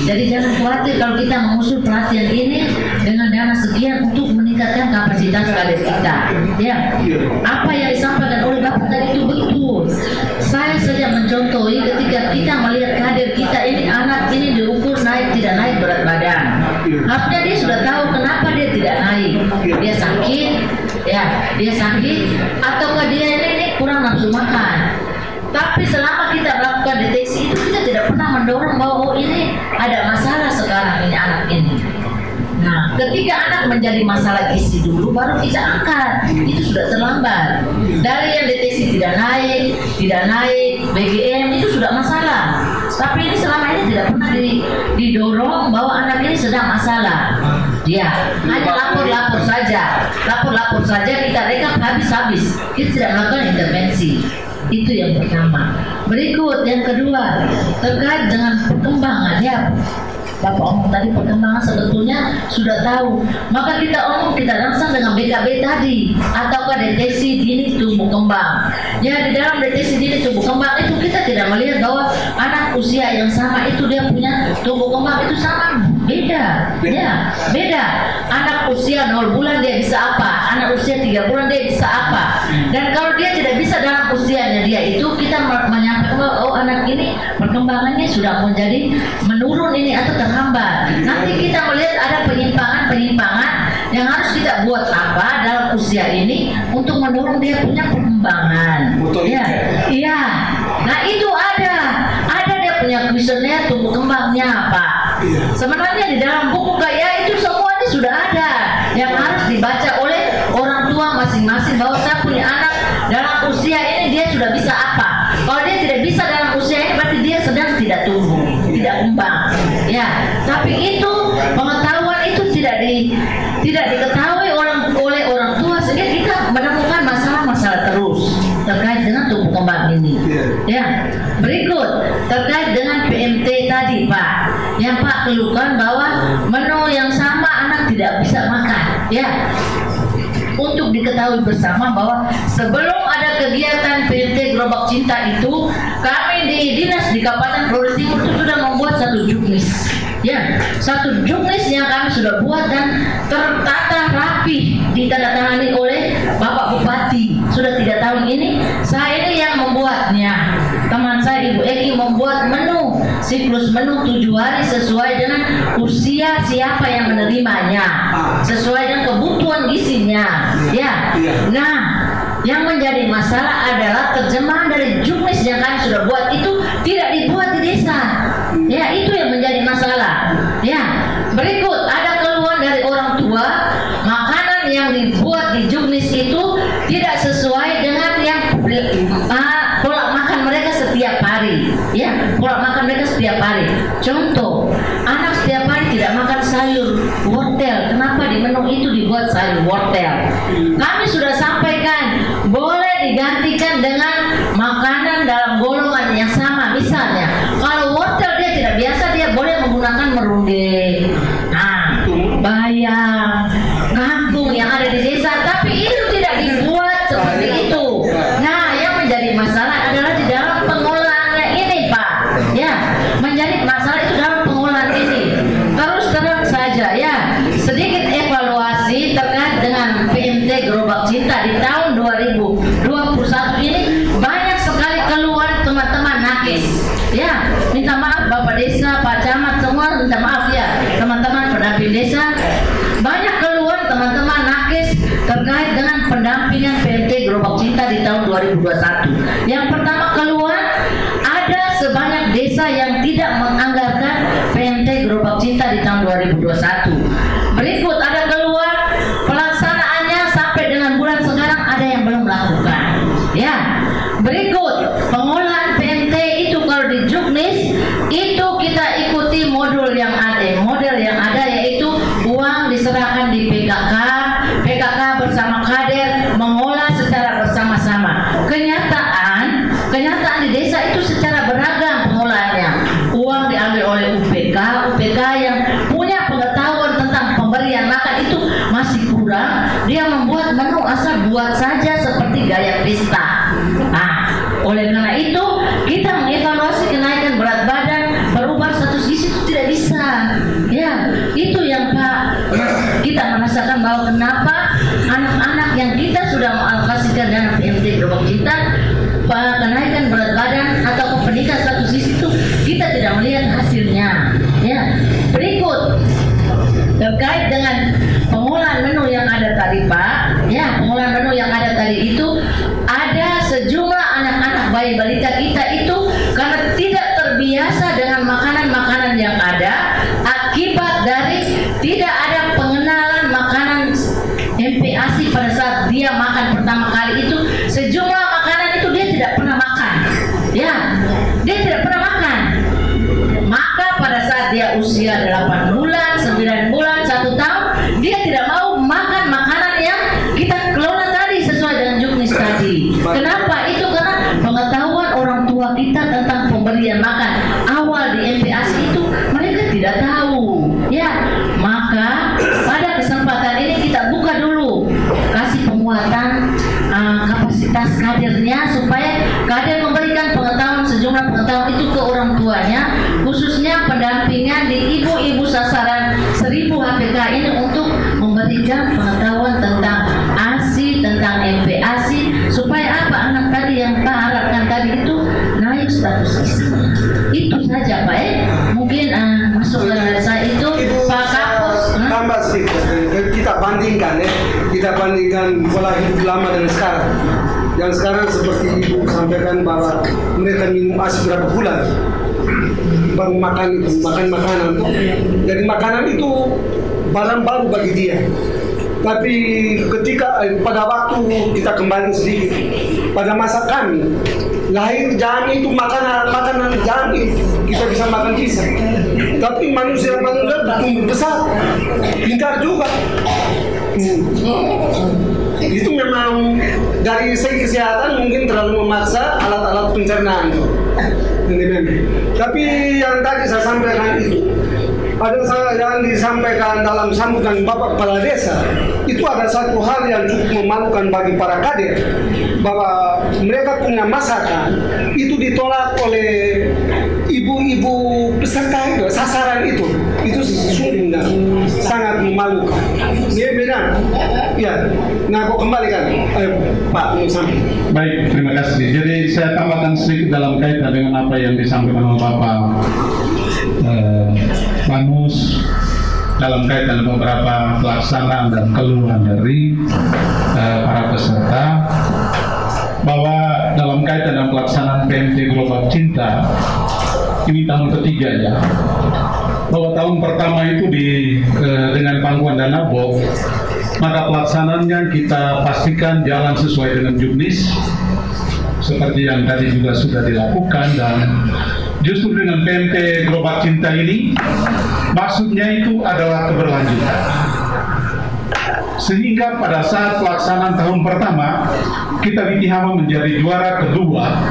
[0.07, 2.71] Jadi jangan khawatir kalau kita mengusung pelatihan ini
[3.03, 6.17] dengan dana sekian untuk meningkatkan kapasitas kader kita.
[6.59, 6.77] Ya.
[7.47, 9.87] Apa yang disampaikan oleh Bapak tadi itu betul.
[10.43, 15.75] Saya saja mencontohi ketika kita melihat kader kita ini anak ini diukur naik tidak naik
[15.79, 16.45] berat badan.
[17.07, 19.33] Artinya dia sudah tahu kenapa dia tidak naik.
[19.79, 20.51] Dia sakit
[21.07, 21.23] ya
[21.55, 22.19] dia sakit
[22.59, 24.99] ataukah dia ini, ini kurang nafsu makan.
[25.49, 30.53] Tapi selama kita melakukan deteksi itu kita tidak pernah mendorong bahwa oh ini ada masalah
[30.53, 31.17] sekarang ini
[32.99, 36.35] ketika anak menjadi masalah gizi dulu, baru kita angkat.
[36.35, 37.43] Itu sudah terlambat.
[38.03, 39.63] Dari yang deteksi tidak naik,
[39.97, 42.43] tidak naik, BGM itu sudah masalah.
[42.99, 44.63] Tapi ini selama ini tidak pernah di-
[44.99, 47.39] didorong bahwa anak ini sedang masalah.
[47.87, 52.59] Ya, hanya lapor-lapor saja, lapor-lapor saja kita rekap habis-habis.
[52.75, 54.11] Kita tidak melakukan intervensi.
[54.69, 55.73] Itu yang pertama.
[56.05, 57.49] Berikut yang kedua
[57.81, 59.73] terkait dengan perkembangan ya
[60.39, 63.27] Bapak omong tadi perkembangan sebetulnya sudah tahu.
[63.51, 68.71] Maka kita omong kita langsung dengan BKB tadi ataukah deteksi dini tumbuh kembang.
[69.03, 73.27] Ya di dalam deteksi dini tumbuh kembang itu kita tidak melihat bahwa anak usia yang
[73.27, 76.45] sama itu dia punya tumbuh kembang itu sama beda.
[76.87, 77.85] Ya beda.
[78.31, 80.55] Anak usia 0 bulan dia bisa apa?
[80.55, 82.47] Anak usia 3 bulan dia bisa apa?
[82.71, 86.91] Dan kalau dia tidak bisa dalam usianya dia itu kita me- menyampaikan bahwa oh anak
[86.91, 88.91] ini perkembangannya sudah menjadi
[89.25, 90.99] menurun ini atau terhambat.
[91.07, 93.53] Nanti kita melihat ada penyimpangan-penyimpangan
[93.95, 98.81] yang harus kita buat apa dalam usia ini untuk mendorong dia punya perkembangan.
[99.01, 99.23] Betul.
[99.31, 99.45] Iya,
[99.89, 100.19] iya.
[100.85, 101.75] Nah itu ada,
[102.27, 104.87] ada dia punya kuesioner tumbuh kembangnya apa.
[105.57, 108.51] Sebenarnya di dalam buku gaya itu semuanya sudah ada
[108.95, 112.75] yang harus dibaca oleh orang tua masing-masing bahwa saya punya anak
[113.09, 114.73] dalam usia ini dia sudah bisa
[123.63, 129.97] tidak diketahui orang oleh orang tua sehingga kita menemukan masalah-masalah terus terkait dengan tumbuh kembang
[129.99, 130.13] ini.
[130.29, 130.45] Iya.
[130.69, 130.85] Ya,
[131.41, 131.89] berikut
[132.29, 134.29] terkait dengan PMT tadi Pak,
[134.83, 136.07] yang Pak keluhkan bahwa
[136.49, 138.85] menu yang sama anak tidak bisa makan.
[139.09, 139.49] Ya,
[140.59, 145.71] untuk diketahui bersama bahwa sebelum ada kegiatan PMT Gerobak Cinta itu
[146.03, 149.67] kami di dinas di Kabupaten Flores Timur itu sudah membuat satu juknis
[150.27, 156.01] ya satu juknis yang kami sudah buat dan tertata rapi ditandatangani oleh
[156.39, 157.39] Bapak Bupati.
[157.55, 158.49] Sudah tiga tahun ini
[158.83, 160.59] saya ini yang membuatnya.
[160.89, 165.41] Teman saya Ibu Eki membuat menu siklus menu tujuh hari sesuai dengan
[165.79, 167.85] usia siapa yang menerimanya.
[168.43, 170.57] Sesuai dengan kebutuhan gizinya.
[170.73, 171.13] Ya.
[171.53, 171.77] Nah
[172.47, 176.51] yang menjadi masalah adalah terjemahan dari juknis yang kami sudah buat itu
[176.87, 177.99] tidak dibuat di desa
[178.69, 180.15] ya itu yang menjadi masalah.
[180.67, 180.83] Ya
[181.39, 183.47] berikut ada keluhan dari orang tua
[184.03, 186.43] makanan yang dibuat di juknis itu
[186.91, 188.41] tidak sesuai dengan yang
[189.31, 191.71] ah, pola makan mereka setiap hari.
[191.95, 193.71] Ya pola makan mereka setiap hari.
[194.03, 194.75] Contoh
[195.07, 196.99] anak setiap hari tidak makan sayur
[197.31, 197.77] wortel.
[197.95, 200.27] Kenapa di menu itu dibuat sayur wortel
[290.89, 293.38] asal buat saja seperti gaya pesta
[399.29, 400.01] sampaikan bahwa
[400.41, 401.85] mereka minum asi berapa bulan
[403.13, 404.71] baru makan itu makan makanan
[405.45, 406.31] jadi makanan itu
[407.13, 408.17] barang baru bagi dia
[409.05, 409.35] tapi
[409.85, 411.29] ketika eh, pada waktu
[411.61, 412.57] kita kembali sedikit
[413.13, 414.17] pada masa kami
[414.73, 417.37] lahir jami itu makanan makanan jami
[417.69, 418.73] kita bisa makan pisang
[419.45, 421.47] Tapi manusia manusia tumbuh besar,
[422.25, 422.89] pintar juga.
[423.95, 425.28] Hmm.
[425.59, 426.59] Itu memang
[427.03, 430.65] dari segi kesehatan mungkin terlalu memaksa alat-alat pencernaan itu.
[432.37, 432.63] Tapi
[433.01, 434.49] yang tadi saya sampaikan itu
[435.19, 438.63] ada yang disampaikan dalam sambutan Bapak Kepala Desa
[439.11, 441.95] itu ada satu hal yang cukup memalukan bagi para kader
[442.63, 444.79] bahwa mereka punya masakan
[445.19, 446.71] itu ditolak oleh
[447.27, 449.87] ibu-ibu peserta itu sasaran itu
[450.29, 451.23] itu sesungguhnya
[451.69, 452.83] sangat memalukan
[453.33, 453.79] ya beda.
[454.59, 454.73] Ya
[455.29, 456.05] nah kok kembalikan?
[456.09, 456.51] Eh,
[456.91, 457.57] Pak sampai.
[457.93, 458.87] Baik, terima kasih.
[458.93, 462.59] Jadi saya tambahkan sedikit dalam kaitan dengan apa yang disampaikan oleh Bapak
[463.85, 464.29] eh,
[464.89, 465.65] Manus
[466.39, 469.75] dalam kaitan beberapa pelaksanaan dan keluhan dari
[470.55, 471.65] eh, para peserta
[473.03, 473.37] bahwa
[473.79, 476.45] dalam kaitan dengan pelaksanaan PMT Global Cinta
[477.49, 478.55] ini tahun ketiga ya
[479.69, 481.09] bahwa tahun pertama itu di
[481.45, 483.21] eh, dengan pangkuan dana BOK
[483.99, 487.69] maka pelaksanaannya kita pastikan jalan sesuai dengan juknis
[488.79, 491.17] seperti yang tadi juga sudah dilakukan dan
[492.07, 494.33] justru dengan PMT Gerobak Cinta ini
[495.13, 497.23] maksudnya itu adalah keberlanjutan.
[498.99, 501.71] Sehingga pada saat pelaksanaan tahun pertama
[502.19, 504.43] kita Witihama menjadi juara kedua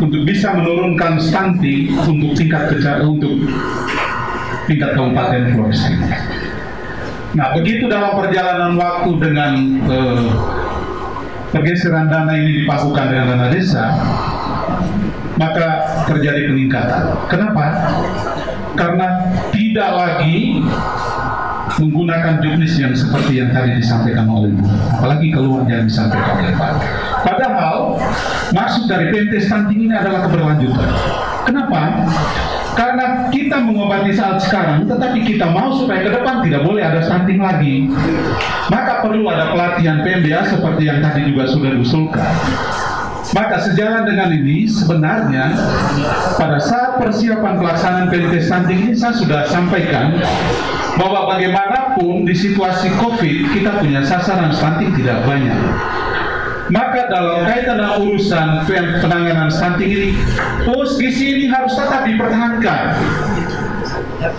[0.00, 3.36] untuk bisa menurunkan stunting untuk tingkat kejar untuk
[4.66, 5.80] tingkat kabupaten Flores.
[7.36, 9.52] Nah, begitu dalam perjalanan waktu dengan
[9.86, 10.28] eh,
[11.52, 13.84] pergeseran dana ini dipakukan dengan dana desa,
[15.36, 15.68] maka
[16.08, 17.02] terjadi peningkatan.
[17.28, 17.64] Kenapa?
[18.76, 19.06] Karena
[19.52, 20.60] tidak lagi
[21.76, 24.64] menggunakan juknis yang seperti yang tadi disampaikan oleh Ibu,
[24.96, 26.72] apalagi keluar yang disampaikan oleh Pak.
[27.20, 27.76] Padahal
[28.54, 30.88] maksud dari PMT stunting ini adalah keberlanjutan.
[31.44, 31.80] Kenapa?
[32.76, 37.40] Karena kita mengobati saat sekarang, tetapi kita mau supaya ke depan tidak boleh ada stunting
[37.40, 37.88] lagi.
[38.68, 42.30] Maka perlu ada pelatihan PMDA seperti yang tadi juga sudah diusulkan.
[43.34, 45.56] Maka sejalan dengan ini sebenarnya
[46.38, 50.14] pada saat persiapan pelaksanaan PMT stunting ini saya sudah sampaikan
[50.94, 55.58] bahwa bagaimanapun di situasi COVID kita punya sasaran stunting tidak banyak.
[56.66, 60.10] Maka dalam kaitan dengan urusan pen- penanganan stunting ini,
[60.66, 62.80] pos gizi ini harus tetap dipertahankan.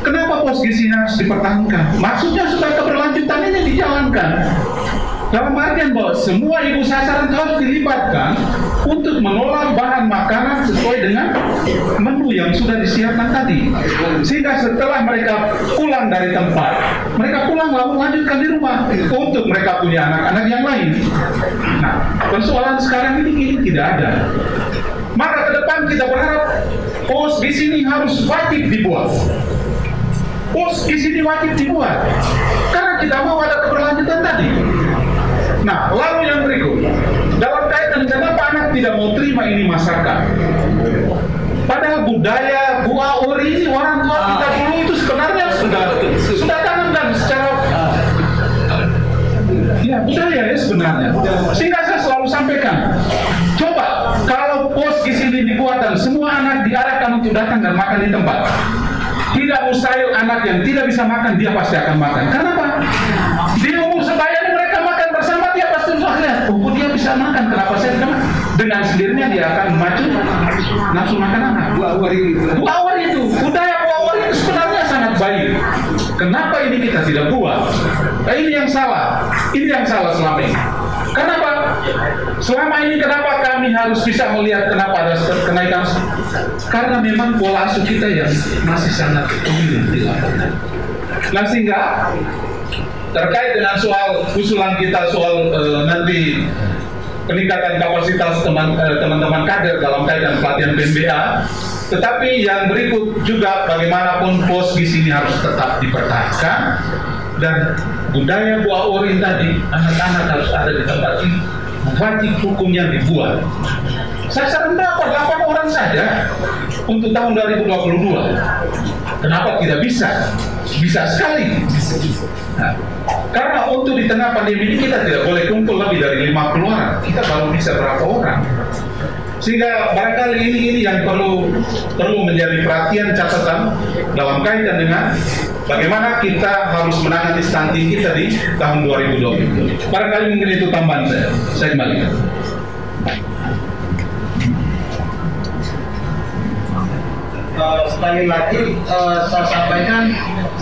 [0.04, 1.96] Kenapa pos gizi harus dipertahankan?
[2.04, 4.30] Maksudnya supaya keberlanjutan ini dijalankan.
[5.28, 8.36] Dalam artian bahwa semua ibu sasaran harus dilibatkan
[8.88, 11.28] untuk mengolah bahan makanan sesuai dengan
[12.00, 13.68] menu yang sudah disiapkan tadi.
[14.24, 16.74] Sehingga setelah mereka pulang dari tempat,
[17.20, 20.90] mereka pulang lalu lanjutkan di rumah untuk mereka punya anak-anak yang lain.
[21.84, 21.94] Nah,
[22.32, 24.10] persoalan sekarang ini ini tidak ada.
[25.18, 26.46] Maka ke depan kita berharap
[27.10, 29.10] pos di sini harus wajib dibuat.
[30.54, 32.06] Pos di sini wajib dibuat.
[32.72, 34.50] Karena kita mau ada keberlanjutan tadi.
[35.66, 36.80] Nah, lalu yang berikut,
[37.42, 37.97] dalam kaitan
[38.78, 40.18] tidak mau terima ini masakan?
[41.68, 45.82] Padahal budaya buah ori ini orang tua kita dulu itu sebenarnya sudah
[46.24, 47.52] sudah tanamkan secara
[49.84, 51.10] ya budaya ya sebenarnya.
[51.52, 52.96] Sehingga saya selalu sampaikan,
[53.60, 58.10] coba kalau pos di sini dibuat dan semua anak diarahkan untuk datang dan makan di
[58.12, 58.38] tempat.
[59.28, 62.24] Tidak mustahil anak yang tidak bisa makan dia pasti akan makan.
[62.32, 62.64] Kenapa?
[63.60, 67.44] Di umur sebaya mereka makan bersama dia pasti lihat, oh dia bisa makan.
[67.52, 68.37] Kenapa saya tidak makan?
[68.58, 70.06] Dengan sendirinya dia akan maju
[70.98, 71.66] nafsu makan anak.
[71.78, 75.50] buah itu Buah awal itu, budaya buah awal itu sebenarnya sangat baik.
[76.18, 77.70] Kenapa ini kita tidak buat?
[78.26, 79.30] Nah, ini yang salah.
[79.54, 80.58] Ini yang salah selama ini.
[81.14, 81.50] Kenapa?
[82.42, 85.86] Selama ini kenapa kami harus bisa melihat kenapa ada kenaikan?
[86.70, 88.30] Karena memang pola asuh kita yang
[88.66, 90.54] masih sangat minim dilakukan.
[91.34, 92.14] Nah sehingga
[93.16, 96.20] terkait dengan soal usulan kita soal eh, nanti
[97.28, 101.22] peningkatan kapasitas eh, teman-teman kader dalam kaitan pelatihan PMBA.
[101.88, 106.60] Tetapi yang berikut juga bagaimanapun pos di sini harus tetap dipertahankan
[107.40, 107.78] dan
[108.12, 111.40] budaya buah orin tadi anak-anak harus ada di tempat ini
[111.96, 113.40] wajib hukumnya dibuat.
[114.28, 115.08] Saya saran berapa?
[115.08, 116.28] 8 orang saja
[116.84, 117.32] untuk tahun
[117.64, 119.24] 2022.
[119.24, 120.36] Kenapa tidak bisa?
[120.68, 121.64] Bisa sekali.
[122.60, 122.76] Nah,
[123.32, 127.00] karena untuk di tengah pandemi ini kita tidak boleh kumpul lebih dari 50 orang.
[127.08, 128.40] Kita baru bisa berapa orang.
[129.38, 131.48] Sehingga barangkali ini ini yang perlu
[131.94, 133.78] perlu menjadi perhatian catatan
[134.18, 135.14] dalam kaitan dengan
[135.68, 139.92] bagaimana kita harus menangani stunting kita di tahun 2020.
[139.92, 141.28] Barangkali mungkin itu tambahan saya.
[141.54, 142.12] Saya kembalikan.
[147.58, 150.14] eh, sekali lagi eh, saya sampaikan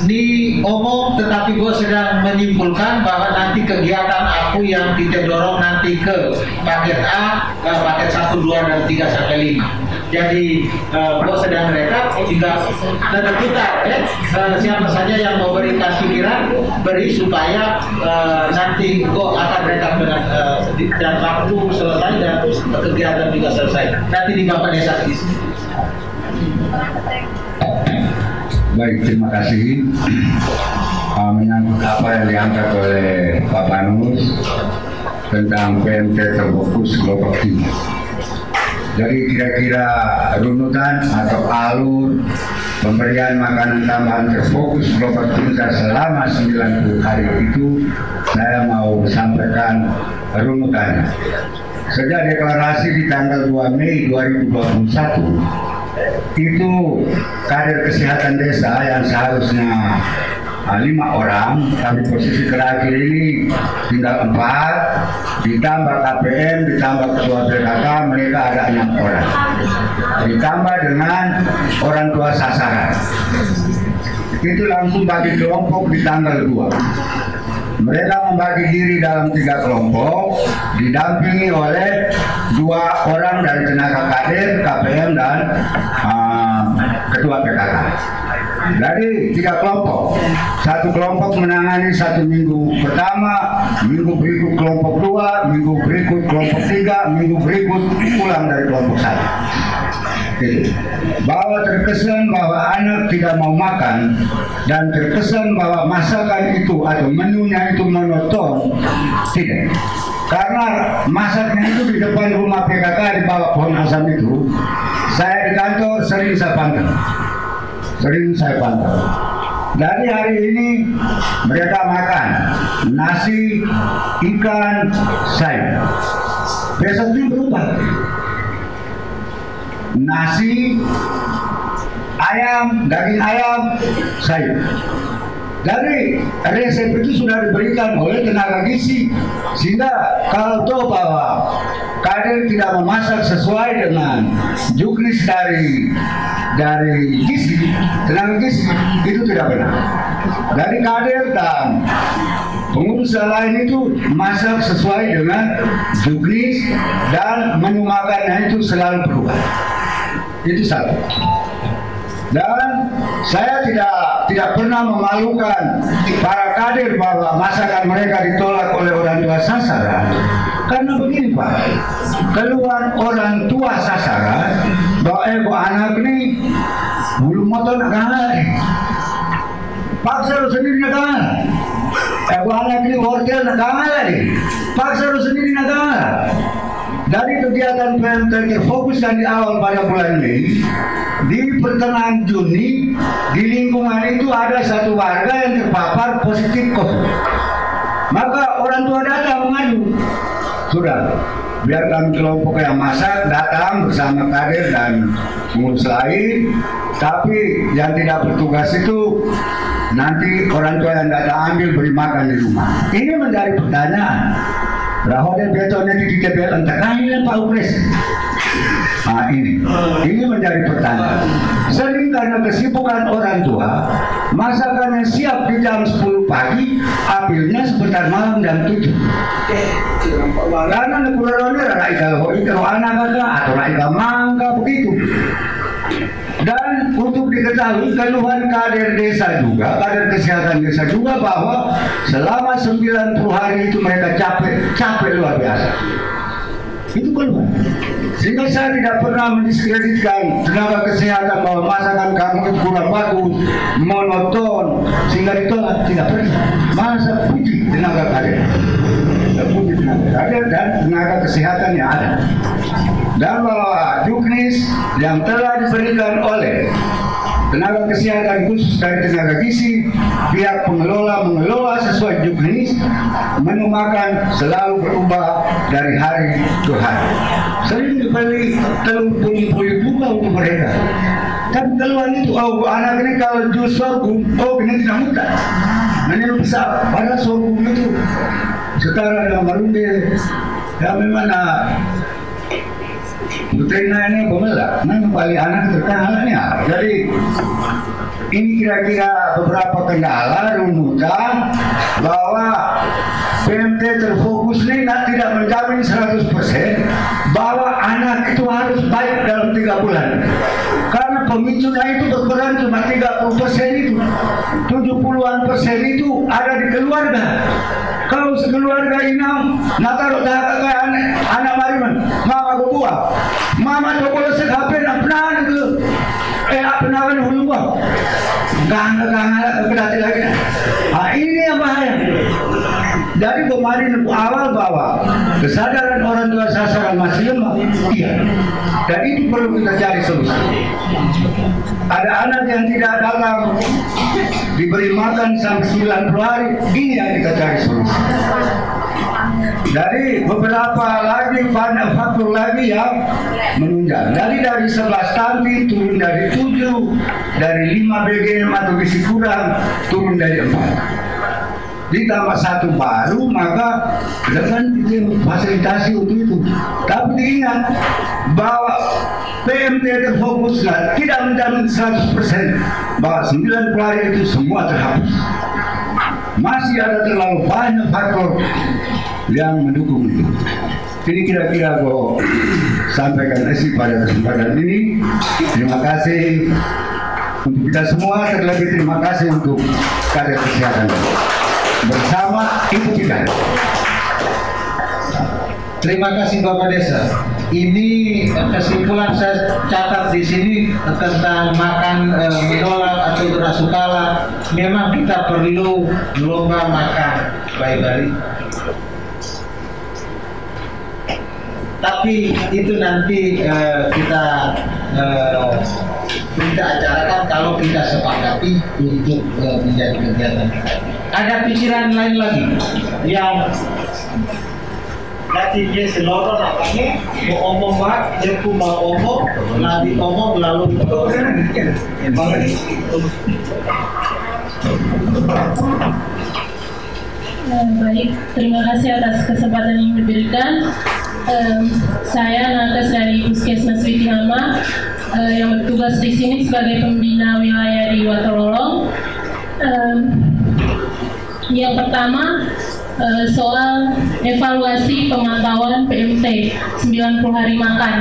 [0.07, 0.23] di
[0.63, 6.99] omong tetapi gue sedang menyimpulkan bahwa nanti kegiatan aku yang kita dorong nanti ke paket
[7.03, 10.45] A, eh, paket 1, 2, dan 3 sampai 5 jadi
[10.93, 12.51] gue sedang rekap jika
[13.09, 13.97] tetap kita ya,
[14.37, 16.53] eh, siapa saja yang mau berikan pikiran
[16.85, 20.21] beri supaya eh, nanti gue akan rekap dengan
[20.77, 22.35] di- dan waktu selesai dan
[22.71, 23.83] kegiatan juga selesai
[24.13, 24.93] nanti di bapak desa
[28.75, 29.65] Baik, terima kasih.
[31.15, 34.35] Uh, menyambut apa yang diangkat oleh Pak Panus
[35.31, 37.94] tentang PMT terfokus kelompok tiga.
[38.95, 39.85] Jadi kira-kira
[40.39, 42.15] runutan atau alur
[42.79, 47.91] pemberian makanan tambahan terfokus kelompok tiga selama 90 hari itu
[48.31, 49.91] saya mau sampaikan
[50.31, 51.11] runutannya.
[51.91, 54.87] Sejak deklarasi di tanggal 2 Mei 2021
[56.39, 56.71] itu
[57.51, 59.99] kader kesehatan desa yang seharusnya
[60.65, 63.53] ah, lima orang tapi posisi terakhir ini
[63.93, 64.73] tinggal empat
[65.45, 69.27] ditambah KPM ditambah ketua PKK mereka ada enam orang.
[70.25, 71.25] Ditambah dengan
[71.85, 72.97] orang tua sasaran.
[74.41, 77.25] Itu langsung bagi kelompok di tanggal 2
[77.75, 80.39] mereka membagi diri dalam tiga kelompok,
[80.79, 82.07] didampingi oleh
[82.55, 85.37] dua orang dari tenaga kader, KPM dan
[86.01, 86.61] ah,
[87.11, 87.75] ketua PKK.
[88.65, 90.17] Jadi tiga kelompok,
[90.65, 97.37] satu kelompok menangani satu minggu pertama, minggu berikut kelompok dua, minggu berikut kelompok tiga, minggu
[97.41, 97.81] berikut
[98.17, 99.25] pulang dari kelompok satu.
[100.35, 100.67] Gitu.
[101.23, 104.19] Bahwa terkesan bahwa anak tidak mau makan
[104.67, 108.75] dan terkesan bahwa masakan itu atau menunya itu monoton,
[109.31, 109.71] tidak.
[110.25, 110.65] Karena
[111.05, 114.49] masaknya itu di depan rumah PKK di bawah pohon asam itu,
[115.13, 116.89] saya di kantor sering saya pantau,
[117.99, 118.95] sering saya pantau.
[119.75, 120.67] Dari hari ini
[121.51, 122.27] mereka makan
[122.95, 123.59] nasi,
[124.23, 124.87] ikan,
[125.35, 125.83] sayur.
[126.79, 127.65] Besoknya berubah
[129.99, 130.79] nasi,
[132.19, 133.61] ayam, daging ayam,
[134.23, 134.59] sayur.
[135.65, 139.09] Dari resep itu sudah diberikan oleh tenaga gizi.
[139.57, 139.89] Sehingga
[140.29, 141.57] kalau tahu bahwa
[142.05, 144.29] kader tidak memasak sesuai dengan
[144.77, 145.89] juknis dari
[146.53, 147.73] dari gizi
[148.05, 148.69] tenaga gizi
[149.09, 149.73] itu tidak benar.
[150.53, 151.81] Dari kader dan
[152.69, 153.79] pengurus lain itu
[154.13, 155.65] masak sesuai dengan
[156.05, 156.61] juknis
[157.09, 159.39] dan menu makannya itu selalu berubah.
[160.45, 160.93] Itu satu
[162.35, 162.91] dan
[163.23, 165.63] saya tidak tidak pernah memalukan
[166.19, 170.11] para kader bahwa masakan mereka ditolak oleh orang tua sasaran.
[170.67, 171.51] Karena begini pak.
[172.35, 174.67] Keluar orang tua sasaran
[175.07, 176.17] bahwa eh kok anak ini
[177.23, 178.35] bulu motor kalah
[180.03, 181.23] paksa lu sendiri kalah.
[182.35, 184.19] Eh anak ini hotel kalah lagi
[184.75, 186.27] paksa lu sendiri kalah.
[187.05, 190.57] Dari kegiatan PMT terfokuskan di awal pada bulan Mei,
[191.29, 192.93] di pertengahan Juni,
[193.33, 197.05] di lingkungan itu ada satu warga yang terpapar positif COVID.
[198.13, 199.81] Maka orang tua datang mengadu.
[200.69, 201.17] Sudah,
[201.65, 204.91] biar kami kelompok yang masak datang bersama kader dan
[205.53, 206.53] pengurus lain,
[207.01, 207.37] tapi
[207.73, 209.25] yang tidak bertugas itu
[209.97, 212.69] nanti orang tua yang datang ambil beri makan di rumah.
[212.93, 214.19] Ini menjadi pertanyaan.
[215.05, 215.21] Dia
[215.53, 217.69] betulnya di DPR entah kain Pak Upres.
[219.05, 219.61] Nah ini,
[220.01, 221.29] ini menjadi pertanyaan.
[221.69, 223.85] Sering karena kesibukan orang tua,
[224.33, 228.89] masakannya siap di jam 10 pagi, ambilnya sebentar malam jam 7.
[230.49, 234.89] Karena nekurarone rai kalau itu anak kakak atau rai mangga begitu.
[236.41, 241.77] Dan untuk diketahui keluhan kader desa juga, kader kesehatan desa juga bahwa
[242.09, 245.69] selama 90 hari itu mereka capek, capek luar biasa.
[246.97, 247.47] Itu keluhan.
[248.25, 253.33] Sehingga saya tidak pernah mendiskreditkan tenaga kesehatan bahwa masakan kamu itu kurang bagus,
[253.85, 254.65] monoton,
[255.13, 255.85] sehingga ditolak.
[255.85, 256.41] Tidak pernah.
[256.73, 258.41] Masa puji tenaga kader.
[259.53, 262.09] Puji tenaga dan tenaga kesehatan yang ada
[263.15, 264.67] dan bahwa juknis
[264.99, 266.67] yang telah diberikan oleh
[267.53, 269.87] tenaga kesehatan khusus dari tenaga gizi
[270.33, 272.73] pihak pengelola mengelola sesuai juknis
[273.41, 277.09] menu makan selalu berubah dari hari ke hari.
[277.69, 280.69] Sering dibeli telur puluh juga untuk mereka.
[281.53, 285.29] Tapi keluhan itu oh anak ini kalau jus sorghum oh ini tidak mudah.
[286.11, 287.95] Ini bisa padahal sorghum itu
[288.75, 290.19] setara dengan marunde
[290.83, 291.79] ya memang nah,
[293.25, 296.41] Putrina ini pemelak, nah paling anak terkenalnya.
[296.69, 296.93] Jadi
[298.35, 301.33] ini kira-kira beberapa kendala rumusan
[302.03, 302.47] bahwa
[303.45, 306.33] PMT terfokus ini nah, tidak menjamin 100%
[307.37, 310.25] bahwa anak itu harus baik dalam tiga bulan.
[310.89, 313.93] Karena pemicunya itu berperan cuma 30 persen itu,
[314.71, 317.23] 70-an persen itu ada di keluarga.
[318.05, 319.17] Kalau sekeluarga ini
[319.81, 321.93] nak taruh dah kayak anak, anak mariman,
[322.29, 322.93] mama gua,
[323.57, 325.61] mama tu boleh sekape nak pernah ke,
[326.53, 327.75] eh apa nak hulu gua,
[328.69, 329.31] gang gang
[329.67, 330.23] kedati lagi.
[330.93, 331.93] Ah ini yang bahaya.
[333.15, 334.87] Jadi kemarin awal bahwa
[335.39, 337.55] kesadaran orang tua sasaran masih lemah,
[337.95, 338.11] iya.
[338.91, 340.35] Dan itu perlu kita cari solusi.
[341.85, 343.61] Ada anak yang tidak datang
[344.57, 347.99] diberi makan sampai 90 hari, ini yang kita cari solusi.
[349.69, 353.05] Dari beberapa lagi banyak faktor lagi yang
[353.61, 354.17] menunjang.
[354.17, 359.61] Jadi dari 11 stunting turun dari 7, dari 5 BGM atau gizi kurang
[359.93, 361.04] turun dari 4
[361.93, 364.63] ditambah satu baru maka dengan
[365.21, 366.37] fasilitasi untuk itu.
[366.89, 367.59] Tapi diingat
[368.33, 368.73] bahwa
[369.45, 375.13] PMT terfokus dan tidak menjamin 100% bahwa 9 hari itu semua terhapus.
[376.41, 378.29] Masih ada terlalu banyak faktor
[379.31, 380.25] yang mendukung itu.
[381.05, 382.17] Ini kira-kira kok
[382.97, 385.05] sampaikan isi pada kesempatan ini.
[385.53, 386.49] Terima kasih
[387.45, 388.33] untuk kita semua.
[388.33, 389.61] Terlebih terima kasih untuk
[390.09, 390.89] kader kesehatan
[391.89, 393.25] bersama Ibu kita.
[395.85, 397.13] Terima kasih Bapak Desa.
[397.53, 397.89] Ini
[398.33, 404.33] kesimpulan saya catat di sini tentang makan e, menolak atau berasukala.
[404.57, 405.85] Memang kita perlu
[406.25, 407.13] lomba makan
[407.61, 408.11] baik-baik.
[411.85, 413.55] Tapi itu nanti e,
[413.93, 414.25] kita
[414.97, 415.03] e,
[416.33, 420.49] kita acarakan kalau kita sepakati untuk e, menjadi kegiatan
[421.15, 422.43] ada pikiran lain lagi
[423.07, 423.47] yang
[425.31, 426.99] nanti dia seluruh nakanya
[427.31, 429.23] mau omong mak dia pun mau omong
[429.63, 430.75] nanti omong lalu
[437.45, 440.73] Eh, baik, terima kasih atas kesempatan yang diberikan.
[441.29, 441.69] Um,
[442.01, 444.65] saya nakes dari Puskesmas Witihama
[445.13, 448.89] uh, yang bertugas di sini sebagai pembina wilayah di Waterlolong.
[449.61, 450.24] Um,
[451.53, 452.47] yang pertama
[452.97, 453.93] uh, soal
[454.25, 456.55] evaluasi pemantauan PMT
[456.89, 457.95] 90 hari makan.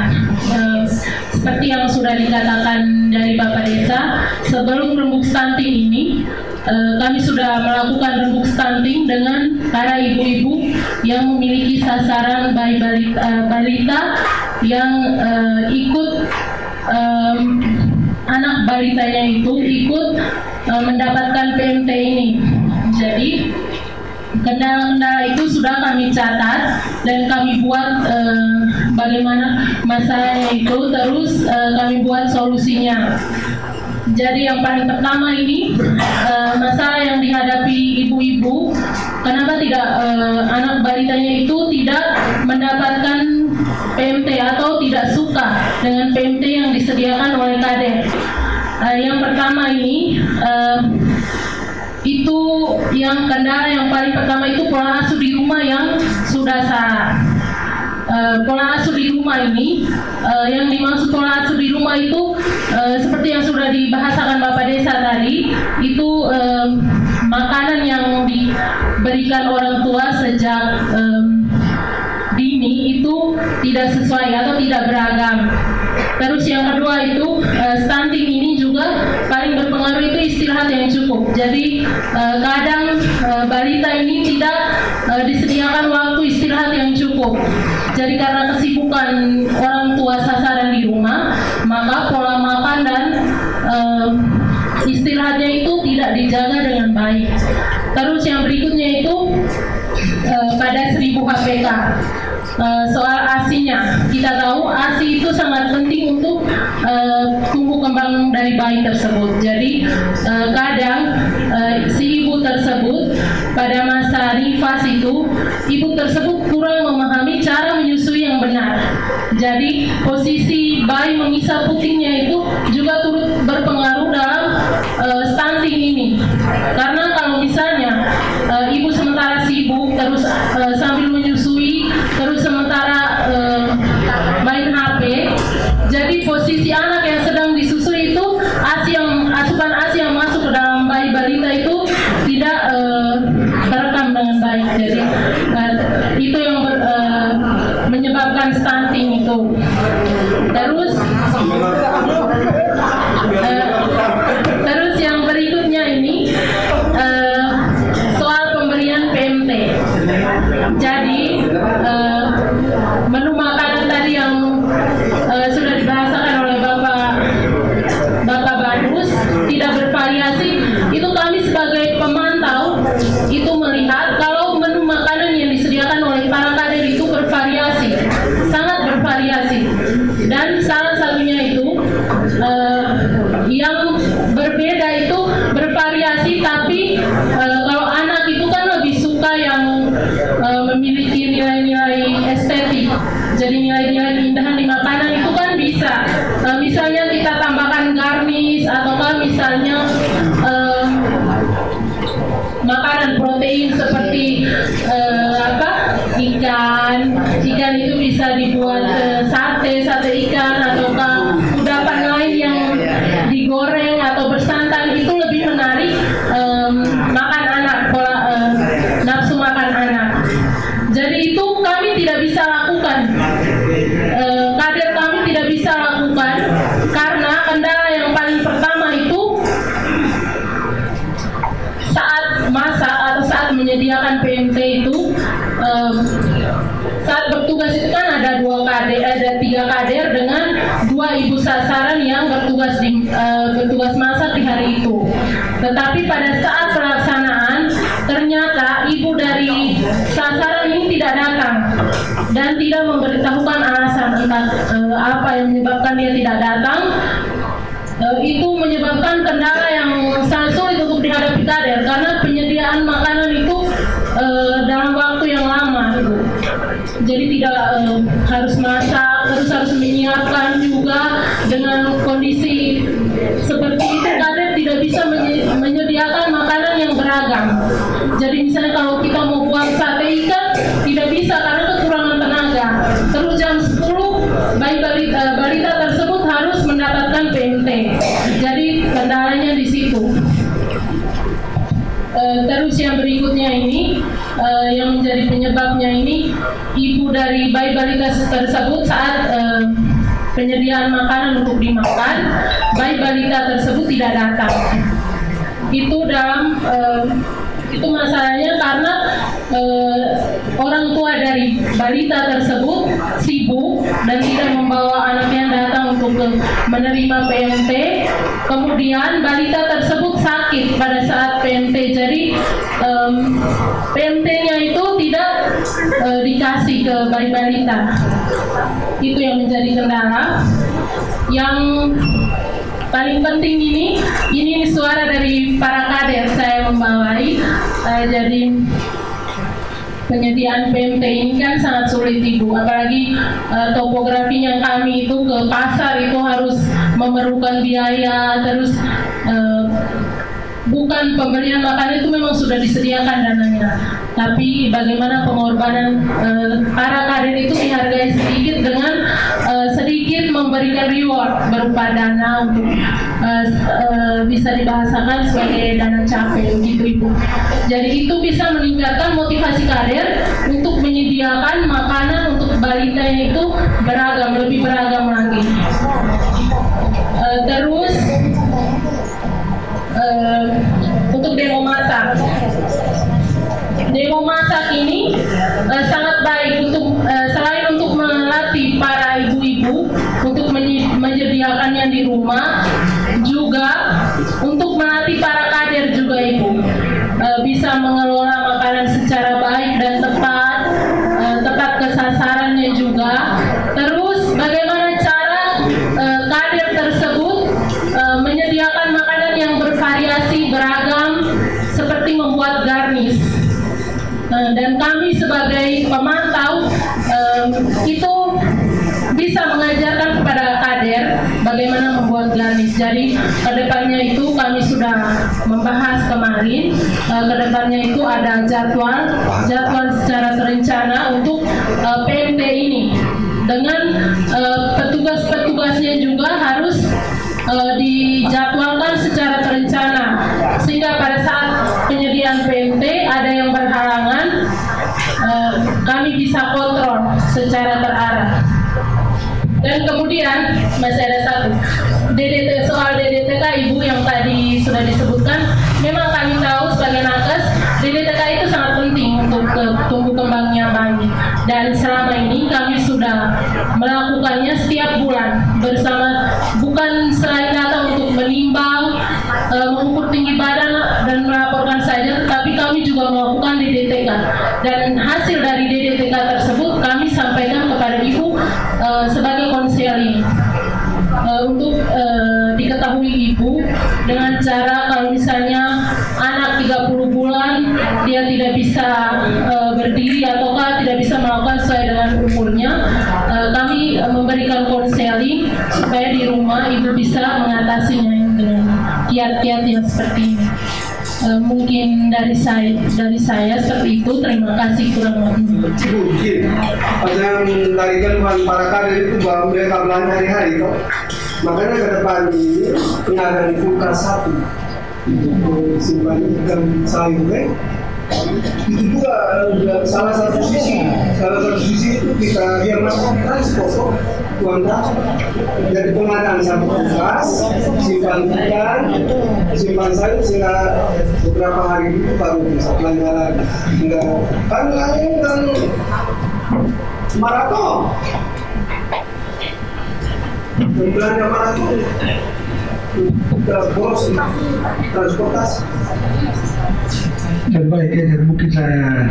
[0.48, 0.82] Uh,
[1.34, 4.00] seperti yang sudah dikatakan dari Bapak Desa,
[4.48, 6.02] sebelum rembuk stunting ini
[6.64, 10.72] uh, kami sudah melakukan rembuk stunting dengan para ibu-ibu
[11.04, 14.00] yang memiliki sasaran bayi balita, balita
[14.64, 15.20] yang
[15.68, 16.24] ikut
[18.24, 20.16] anak balitanya itu ikut
[20.64, 22.53] mendapatkan PMT ini.
[22.94, 23.50] Jadi
[24.42, 28.58] kendala-kendala itu sudah kami catat dan kami buat eh,
[28.98, 33.14] bagaimana masalahnya itu terus eh, kami buat solusinya.
[34.14, 38.74] Jadi yang paling pertama ini eh, masalah yang dihadapi ibu-ibu,
[39.22, 42.04] kenapa tidak eh, anak balitanya itu tidak
[42.44, 43.18] mendapatkan
[43.94, 45.46] PMT atau tidak suka
[45.78, 47.96] dengan PMT yang disediakan oleh KADER.
[48.84, 50.80] Eh, yang pertama ini eh,
[52.04, 52.40] itu
[52.92, 55.96] yang kendala yang paling pertama itu pola asuh di rumah yang
[56.28, 57.10] sudah salah.
[58.04, 59.88] Uh, pola asuh di rumah ini
[60.20, 62.36] uh, yang dimaksud pola asuh di rumah itu
[62.76, 66.68] uh, seperti yang sudah dibahasakan Bapak Desa tadi itu uh,
[67.32, 71.48] makanan yang diberikan orang tua sejak um,
[72.36, 73.32] dini itu
[73.64, 75.48] tidak sesuai atau tidak beragam.
[76.20, 78.84] Terus yang kedua itu uh, stunting ini juga
[80.10, 81.32] itu istirahat yang cukup.
[81.32, 84.58] Jadi uh, kadang uh, balita ini tidak
[85.08, 87.36] uh, disediakan waktu istirahat yang cukup.
[87.94, 89.08] Jadi karena kesibukan
[89.54, 91.32] orang tua sasaran di rumah,
[91.64, 93.04] maka pola makan dan
[93.64, 94.08] uh,
[94.84, 97.28] istirahatnya itu tidak dijaga dengan baik.
[97.94, 99.16] Terus yang berikutnya itu
[100.26, 101.66] uh, pada 1000 HPK.
[102.54, 106.43] Uh, soal asinya, kita tahu asi itu sangat penting untuk
[107.84, 109.44] kembang dari bayi tersebut.
[109.44, 109.84] Jadi
[110.24, 111.00] uh, kadang
[111.52, 113.12] uh, si ibu tersebut
[113.52, 115.28] pada masa nifas itu,
[115.68, 118.80] ibu tersebut kurang memahami cara menyusui yang benar.
[119.34, 122.38] Jadi posisi bayi mengisap putingnya itu
[122.70, 124.42] juga turut berpengaruh dalam
[125.02, 126.06] uh, stunting ini.
[126.74, 126.93] Karena
[252.34, 253.43] dan tidak memberitahukan alasan
[295.90, 296.32] ini
[296.78, 299.62] ibu dari bayi balita tersebut saat eh,
[300.34, 302.16] penyediaan makanan untuk dimakan
[302.74, 304.54] bayi balita tersebut tidak datang.
[305.74, 307.04] Itu dalam eh,
[307.74, 308.92] itu masalahnya karena
[309.50, 310.04] eh,
[310.54, 312.80] orang tua dari balita tersebut
[313.18, 316.14] sibuk dan tidak membawa anaknya datang untuk
[316.70, 317.70] menerima PMT
[318.44, 322.22] kemudian balita tersebut sakit pada saat PMT jadi
[322.84, 323.14] em,
[323.94, 325.30] PMT-nya itu tidak
[326.02, 327.94] eh, dikasih ke bayi balita.
[328.98, 330.42] Itu yang menjadi kendala.
[331.30, 331.56] Yang
[332.90, 333.86] paling penting ini
[334.34, 337.28] ini suara dari para kader saya membawai.
[337.86, 338.42] Eh, jadi
[340.10, 342.50] penyediaan PMT ini kan sangat sulit ibu.
[342.50, 343.14] Apalagi
[343.54, 346.58] eh, topografinya kami itu ke pasar itu harus
[346.94, 348.74] memerlukan biaya terus
[349.26, 349.64] eh,
[350.64, 353.70] bukan pembelian makanan itu memang sudah disediakan dananya.
[354.14, 358.92] Tapi bagaimana pengorbanan eh, para kader itu dihargai sedikit dengan
[359.44, 362.64] eh, sedikit memberikan reward berupa dana untuk
[363.44, 367.08] s- eh, bisa dibahasakan sebagai dana capek gitu ibu.
[367.66, 370.06] Jadi itu bisa meningkatkan motivasi kader
[370.48, 373.42] untuk menyediakan makanan untuk balitanya itu
[373.82, 375.42] beragam lebih beragam lagi
[377.44, 377.94] terus
[379.94, 380.44] eh,
[381.12, 382.18] untuk demo masak.
[383.94, 385.14] Demo masak ini
[385.70, 389.86] eh, sangat baik untuk eh, selain untuk melatih para ibu-ibu
[390.24, 390.50] untuk
[390.98, 392.64] menyediakannya di rumah,
[393.22, 393.68] juga
[394.42, 396.43] untuk melatih para kader juga ibu
[427.22, 429.14] ke depannya itu ada jadwal
[429.46, 431.46] jadwal secara terencana untuk
[431.82, 432.82] eh, PMT ini.
[433.44, 433.83] Dengan
[465.64, 466.03] bulan bersama
[499.44, 500.46] kiat-kiat yang seperti ini.
[501.24, 504.12] Uh, mungkin dari saya dari saya seperti itu.
[504.24, 505.68] Terima kasih kurang lebih.
[505.68, 506.38] Mungkin.
[507.04, 507.36] Yang
[507.76, 508.14] menarikan
[508.48, 510.74] para kader itu bahwa mereka belanja hari-hari kok.
[511.44, 512.72] Makanya ke depan ini
[513.04, 514.32] pengadaan kulkas satu.
[515.04, 517.52] Untuk simpan ikan sayur eh.
[518.64, 520.88] itu juga salah satu sisi.
[521.20, 523.92] Salah satu sisi itu kita biar masuk transport
[525.70, 527.28] jadi pengadaan satu kulkas
[527.86, 528.80] simpan ikan
[529.54, 530.54] simpan sayur sehingga
[531.22, 533.42] beberapa hari itu baru bisa belanja lagi
[533.78, 534.06] enggak.
[534.50, 535.38] Kan lain kan
[537.22, 537.78] maraton.
[540.74, 541.78] Belanja maraton.
[543.74, 544.02] Boros
[544.94, 545.62] transportasi.
[547.50, 549.10] Dan ya, dan mungkin saya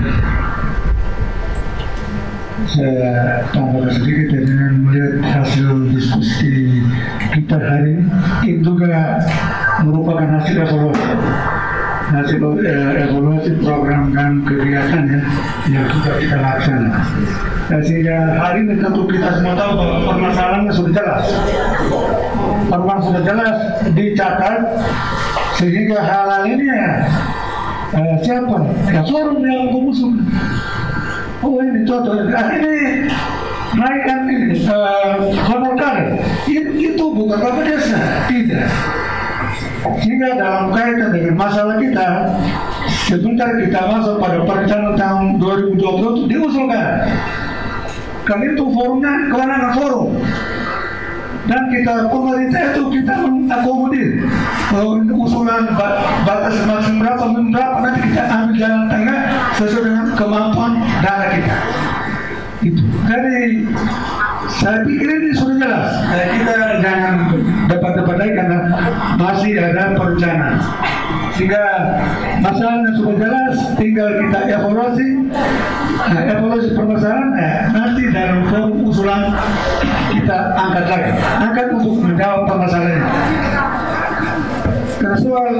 [2.68, 6.84] saya tambahkan sedikit dengan melihat hasil diskusi
[7.36, 8.06] kita hari ini
[8.48, 9.20] itu juga
[9.84, 11.12] merupakan hasil evaluasi
[12.14, 15.22] hasil eh, evaluasi program dan kegiatan ya
[15.72, 17.06] yang sudah kita laksanakan.
[17.72, 21.26] Dan sehingga hari ini tentu kita semua tahu bahwa permasalahannya sudah jelas.
[22.70, 23.56] Permasalahan sudah jelas
[23.98, 24.62] dicatat
[25.58, 26.88] sehingga hal-hal ini ya
[27.98, 28.58] eh, siapa?
[28.94, 30.22] Ya forum yang mengusung.
[31.44, 32.32] Oh ini cocok.
[32.32, 32.76] Nah, ini
[33.76, 35.20] naikkan ini uh,
[35.52, 36.16] honor kader.
[36.48, 38.00] Itu, itu bukan apa desa,
[38.32, 38.72] tidak.
[40.00, 42.32] Sehingga dalam kaitan dengan masalah kita,
[43.04, 45.76] sebentar kita masuk pada perencanaan tahun 2020
[46.16, 46.88] itu diusulkan.
[48.24, 50.16] Karena itu forumnya kewenangan forum
[51.44, 54.10] dan kita pemerintah itu kita mengakomodir.
[54.72, 55.64] Bahwa usulan
[56.24, 59.20] batas maksimum berapa berapa nanti kita ambil jalan tengah
[59.60, 60.72] sesuai dengan kemampuan
[61.04, 61.58] dana kita.
[62.64, 62.84] Itu.
[63.04, 63.68] Jadi
[64.52, 67.16] saya pikir ini sudah jelas nah, kita jangan
[67.72, 68.60] dapat-dapat lagi karena
[69.16, 70.56] masih ada perencanaan.
[71.34, 71.64] Sehingga
[72.46, 75.10] masalahnya sudah jelas tinggal kita evaluasi.
[75.94, 79.34] Nah, evaluasi permasalahan eh, nanti dalam forum usulan
[80.14, 81.12] kita angkat lagi.
[81.42, 83.04] Angkat untuk menjawab permasalahan
[85.04, 85.52] karena soal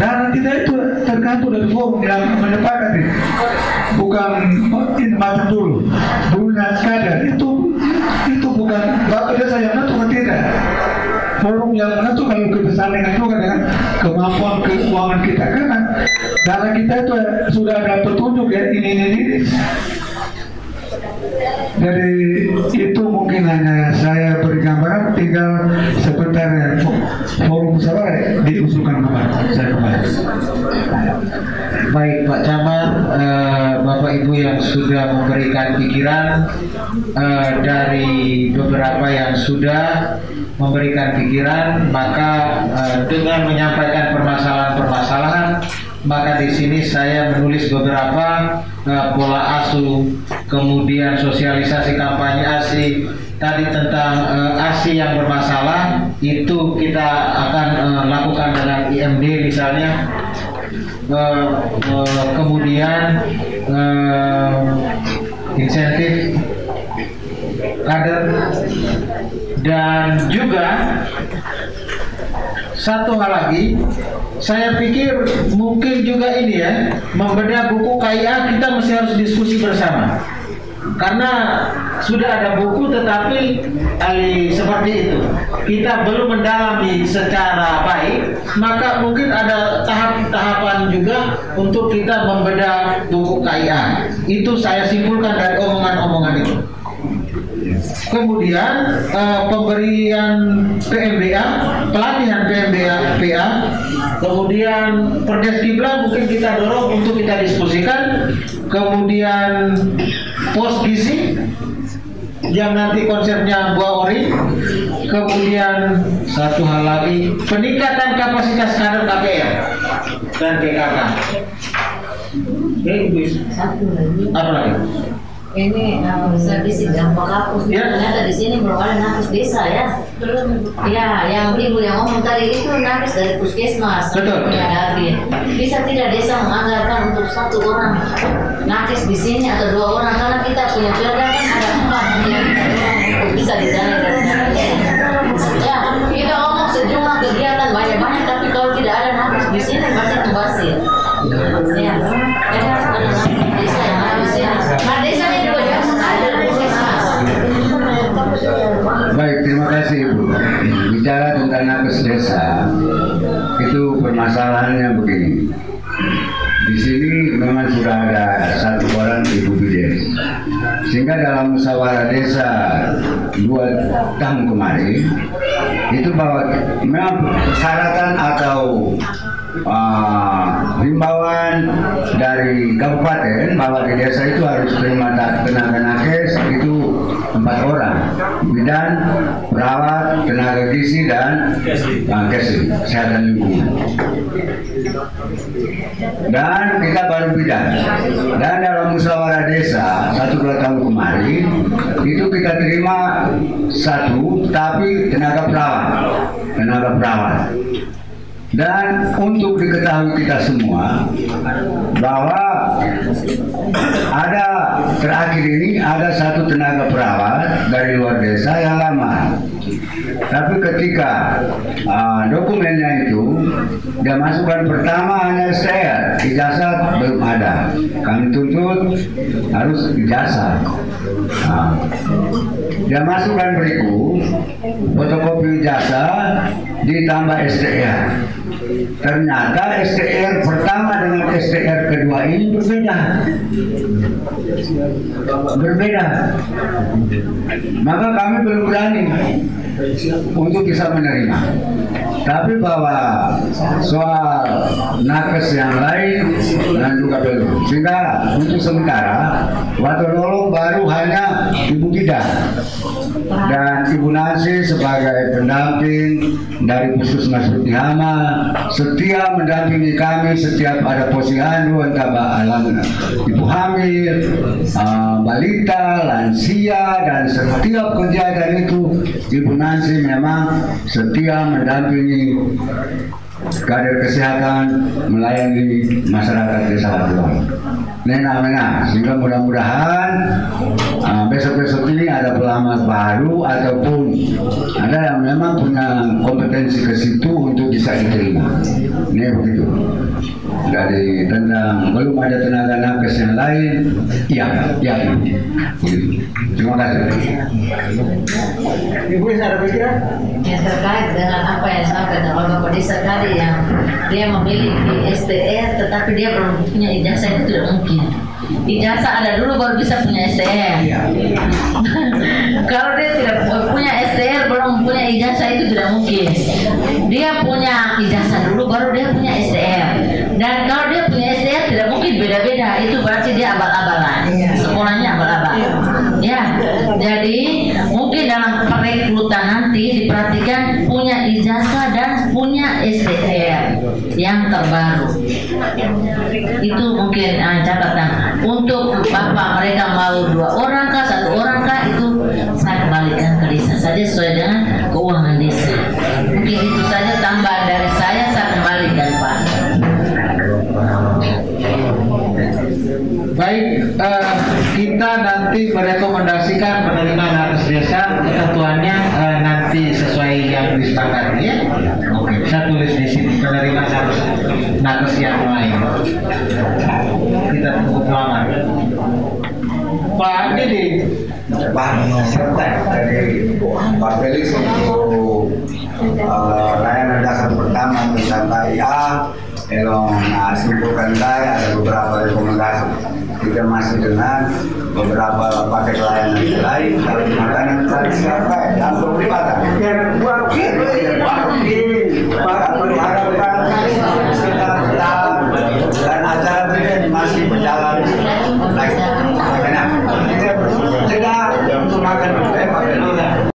[0.00, 0.74] dana kita itu
[1.04, 3.02] tergantung dari forum yang menyepakati.
[4.00, 4.32] Bukan
[4.96, 5.84] ini macam dulu.
[6.32, 7.75] Dulu kadar itu
[8.30, 8.84] itu bukan?
[9.36, 10.40] Desa yang menentukan tidak
[11.40, 13.60] forum yang menentukan kebesaran juga dengan
[14.02, 15.78] kemampuan keuangan kita karena
[16.42, 17.14] dana kita itu
[17.54, 19.22] sudah ada petunjuk ya ini ini ini
[21.76, 22.12] jadi
[22.72, 25.68] itu mungkin hanya saya beri gambaran tinggal
[26.00, 26.68] sebentar ya
[27.44, 30.08] forum musyawarah diusulkan kembali saya kembali.
[31.92, 36.26] Baik Pak Camat, eh, Bapak Ibu yang sudah memberikan pikiran
[37.14, 38.10] eh, dari
[38.56, 40.16] beberapa yang sudah
[40.56, 42.32] memberikan pikiran, maka
[42.72, 45.48] eh, dengan menyampaikan permasalahan-permasalahan
[46.06, 50.06] maka di sini saya menulis beberapa uh, pola asuh,
[50.46, 58.54] kemudian sosialisasi kampanye ASI, tadi tentang uh, ASI yang bermasalah itu kita akan uh, lakukan
[58.54, 59.90] dengan IMD misalnya,
[61.10, 63.02] uh, uh, kemudian
[63.66, 64.54] uh,
[65.58, 66.38] insentif
[67.82, 68.22] kader
[69.66, 70.68] dan juga
[72.76, 73.74] satu hal lagi,
[74.38, 75.24] saya pikir
[75.56, 76.72] mungkin juga ini ya,
[77.16, 80.20] membedah buku KIA kita mesti harus diskusi bersama.
[80.96, 81.30] Karena
[81.98, 83.40] sudah ada buku tetapi
[83.98, 85.18] ali seperti itu.
[85.66, 94.08] Kita belum mendalami secara baik maka mungkin ada tahap-tahapan juga untuk kita membedah buku KIA
[94.30, 96.54] itu saya simpulkan dari omongan-omongan itu
[98.10, 98.74] kemudian
[99.10, 100.38] uh, pemberian
[100.82, 101.46] PMBA,
[101.90, 103.48] pelatihan PMBA, PA,
[104.22, 104.90] kemudian
[105.26, 108.32] perdes kiblat mungkin kita dorong untuk kita diskusikan,
[108.70, 109.74] kemudian
[110.54, 111.34] pos gizi,
[112.54, 114.30] yang nanti konsepnya buah ori.
[115.06, 119.50] Kemudian satu hal lagi peningkatan kapasitas kader KPR
[120.34, 120.96] dan PKK.
[122.36, 122.94] Oke.
[123.54, 124.22] Satu lagi.
[124.34, 124.72] Apa lagi?
[125.56, 127.64] Ini uh, servis dampak hapus.
[127.72, 127.88] Ya.
[127.88, 129.84] Ternyata di sini belum ada nakes desa ya.
[130.84, 134.12] Ya, yang ibu yang ngomong tadi itu nakes dari puskesmas.
[134.12, 134.52] Betul.
[134.52, 134.92] Ya.
[135.48, 137.96] Bisa tidak desa menganggarkan untuk satu orang
[138.68, 142.44] nakes di sini atau dua orang karena kita punya perda kan ada empat yang
[143.32, 143.95] bisa didanai dari
[161.56, 162.68] Tentang nakes desa,
[163.64, 165.48] itu permasalahannya begini.
[166.68, 170.04] Di sini memang sudah ada satu orang Ibu Bides.
[170.92, 172.50] Sehingga dalam musyawarah desa
[173.40, 173.72] dua
[174.20, 175.00] tahun kemarin,
[175.96, 178.92] itu bahwa memang persyaratan atau
[179.64, 181.72] uh, himbauan
[182.20, 185.16] dari kabupaten bahwa di desa itu harus terima
[185.48, 186.75] tenaga nakes itu
[187.46, 187.96] empat orang.
[188.50, 188.90] Bidan
[189.54, 192.02] perawat tenaga gizi dan kesih
[192.82, 193.70] kesehatan lingkungan
[196.34, 197.64] dan kita baru bidan.
[198.42, 201.44] Dan dalam musyawarah desa satu dua tahun kemarin
[202.02, 203.30] itu kita terima
[203.70, 205.86] satu tapi tenaga perawat.
[206.58, 207.38] Tenaga perawat
[208.56, 211.04] dan untuk diketahui kita semua
[212.00, 212.44] bahwa
[214.08, 214.46] ada
[214.96, 219.36] terakhir ini ada satu tenaga perawat dari luar desa yang lama.
[220.26, 221.42] Tapi ketika
[221.86, 223.24] uh, dokumennya itu
[224.02, 227.74] dia masukkan pertama hanya STR, ijazah belum ada.
[228.02, 228.94] Kami tuntut
[229.50, 230.62] harus ijazah.
[231.46, 231.74] Nah,
[232.86, 234.22] dia masukkan berikut
[234.94, 236.50] fotokopi ijazah
[236.86, 238.00] ditambah STR.
[238.98, 242.96] Ternyata STR pertama dengan STR kedua ini berbeda.
[245.60, 246.04] Berbeda.
[247.86, 249.02] Maka kami belum berani
[250.32, 251.38] untuk bisa menerima.
[252.26, 253.30] Tapi bahwa
[253.86, 254.66] soal
[255.06, 256.34] nakes yang lain
[256.74, 257.62] dan juga belum.
[257.70, 257.98] Sehingga
[258.34, 259.46] untuk sementara
[259.78, 262.18] waktu Lolo baru hanya Ibu Gida
[263.30, 266.34] dan Ibu Nancy sebagai pendamping
[266.66, 268.14] dari Puskesmas Hama
[268.74, 272.80] setia mendampingi kami setiap ada posyandu entah alam
[273.28, 274.16] ibu hamil,
[274.74, 278.80] uh, balita, lansia dan setiap kegiatan itu
[279.26, 282.38] Ibu Nancy memang setia mendampingi
[283.66, 287.50] kader kesehatan melayani masyarakat desa Batuang.
[288.06, 290.10] Nena-nena, sehingga mudah-mudahan
[291.02, 294.14] uh, besok-besok ini ada pelamar baru ataupun
[294.78, 295.86] ada yang memang punya
[296.22, 298.62] kompetensi ke situ untuk bisa diterima.
[299.10, 299.66] Ini begitu.
[300.66, 303.74] Dari tentang belum ada tenaga nakes yang lain,
[304.28, 304.46] iya,
[304.82, 305.40] iya, begitu.
[306.56, 307.00] Terima kasih.
[309.12, 309.94] Ibu ada pikiran?
[310.46, 313.66] yang terkait dengan apa yang disampaikan oleh Bapak Desa tadi yang
[314.08, 318.02] dia memiliki STR tetapi dia belum punya ijazah itu tidak mungkin.
[318.66, 320.78] Ijazah ada dulu baru bisa punya STR.
[322.70, 323.36] Kalau dia tidak
[323.74, 326.26] punya STR belum punya ijazah itu tidak mungkin.
[327.10, 329.25] Dia punya ijazah dulu baru dia punya
[333.06, 334.34] berarti dia abal-abalan.
[334.58, 335.54] Sekolahnya abal-abal.
[336.18, 336.58] Ya,
[336.98, 337.38] jadi
[337.94, 343.78] mungkin dalam perekrutan nanti diperhatikan punya ijazah dan punya STR
[344.18, 345.06] yang terbaru.
[346.58, 348.42] Itu mungkin uh, catatan.
[348.42, 352.06] Untuk bapak mereka mau dua orang kah, satu orang kah itu
[352.58, 354.55] saya kembalikan ke desa saja sesuai dengan
[382.24, 383.52] siapkan dari
[384.00, 385.52] Pak Felix untuk
[386.24, 389.00] uh, layanan dasar pertama wisata IA
[389.66, 392.86] Elong nah, simpulkan saya ada beberapa rekomendasi
[393.42, 394.46] kita masih dengan
[394.94, 400.88] beberapa paket layanan yang lain kalau makanan tadi siapa dan perlibatan yang buat kita
[402.40, 403.26] para berharap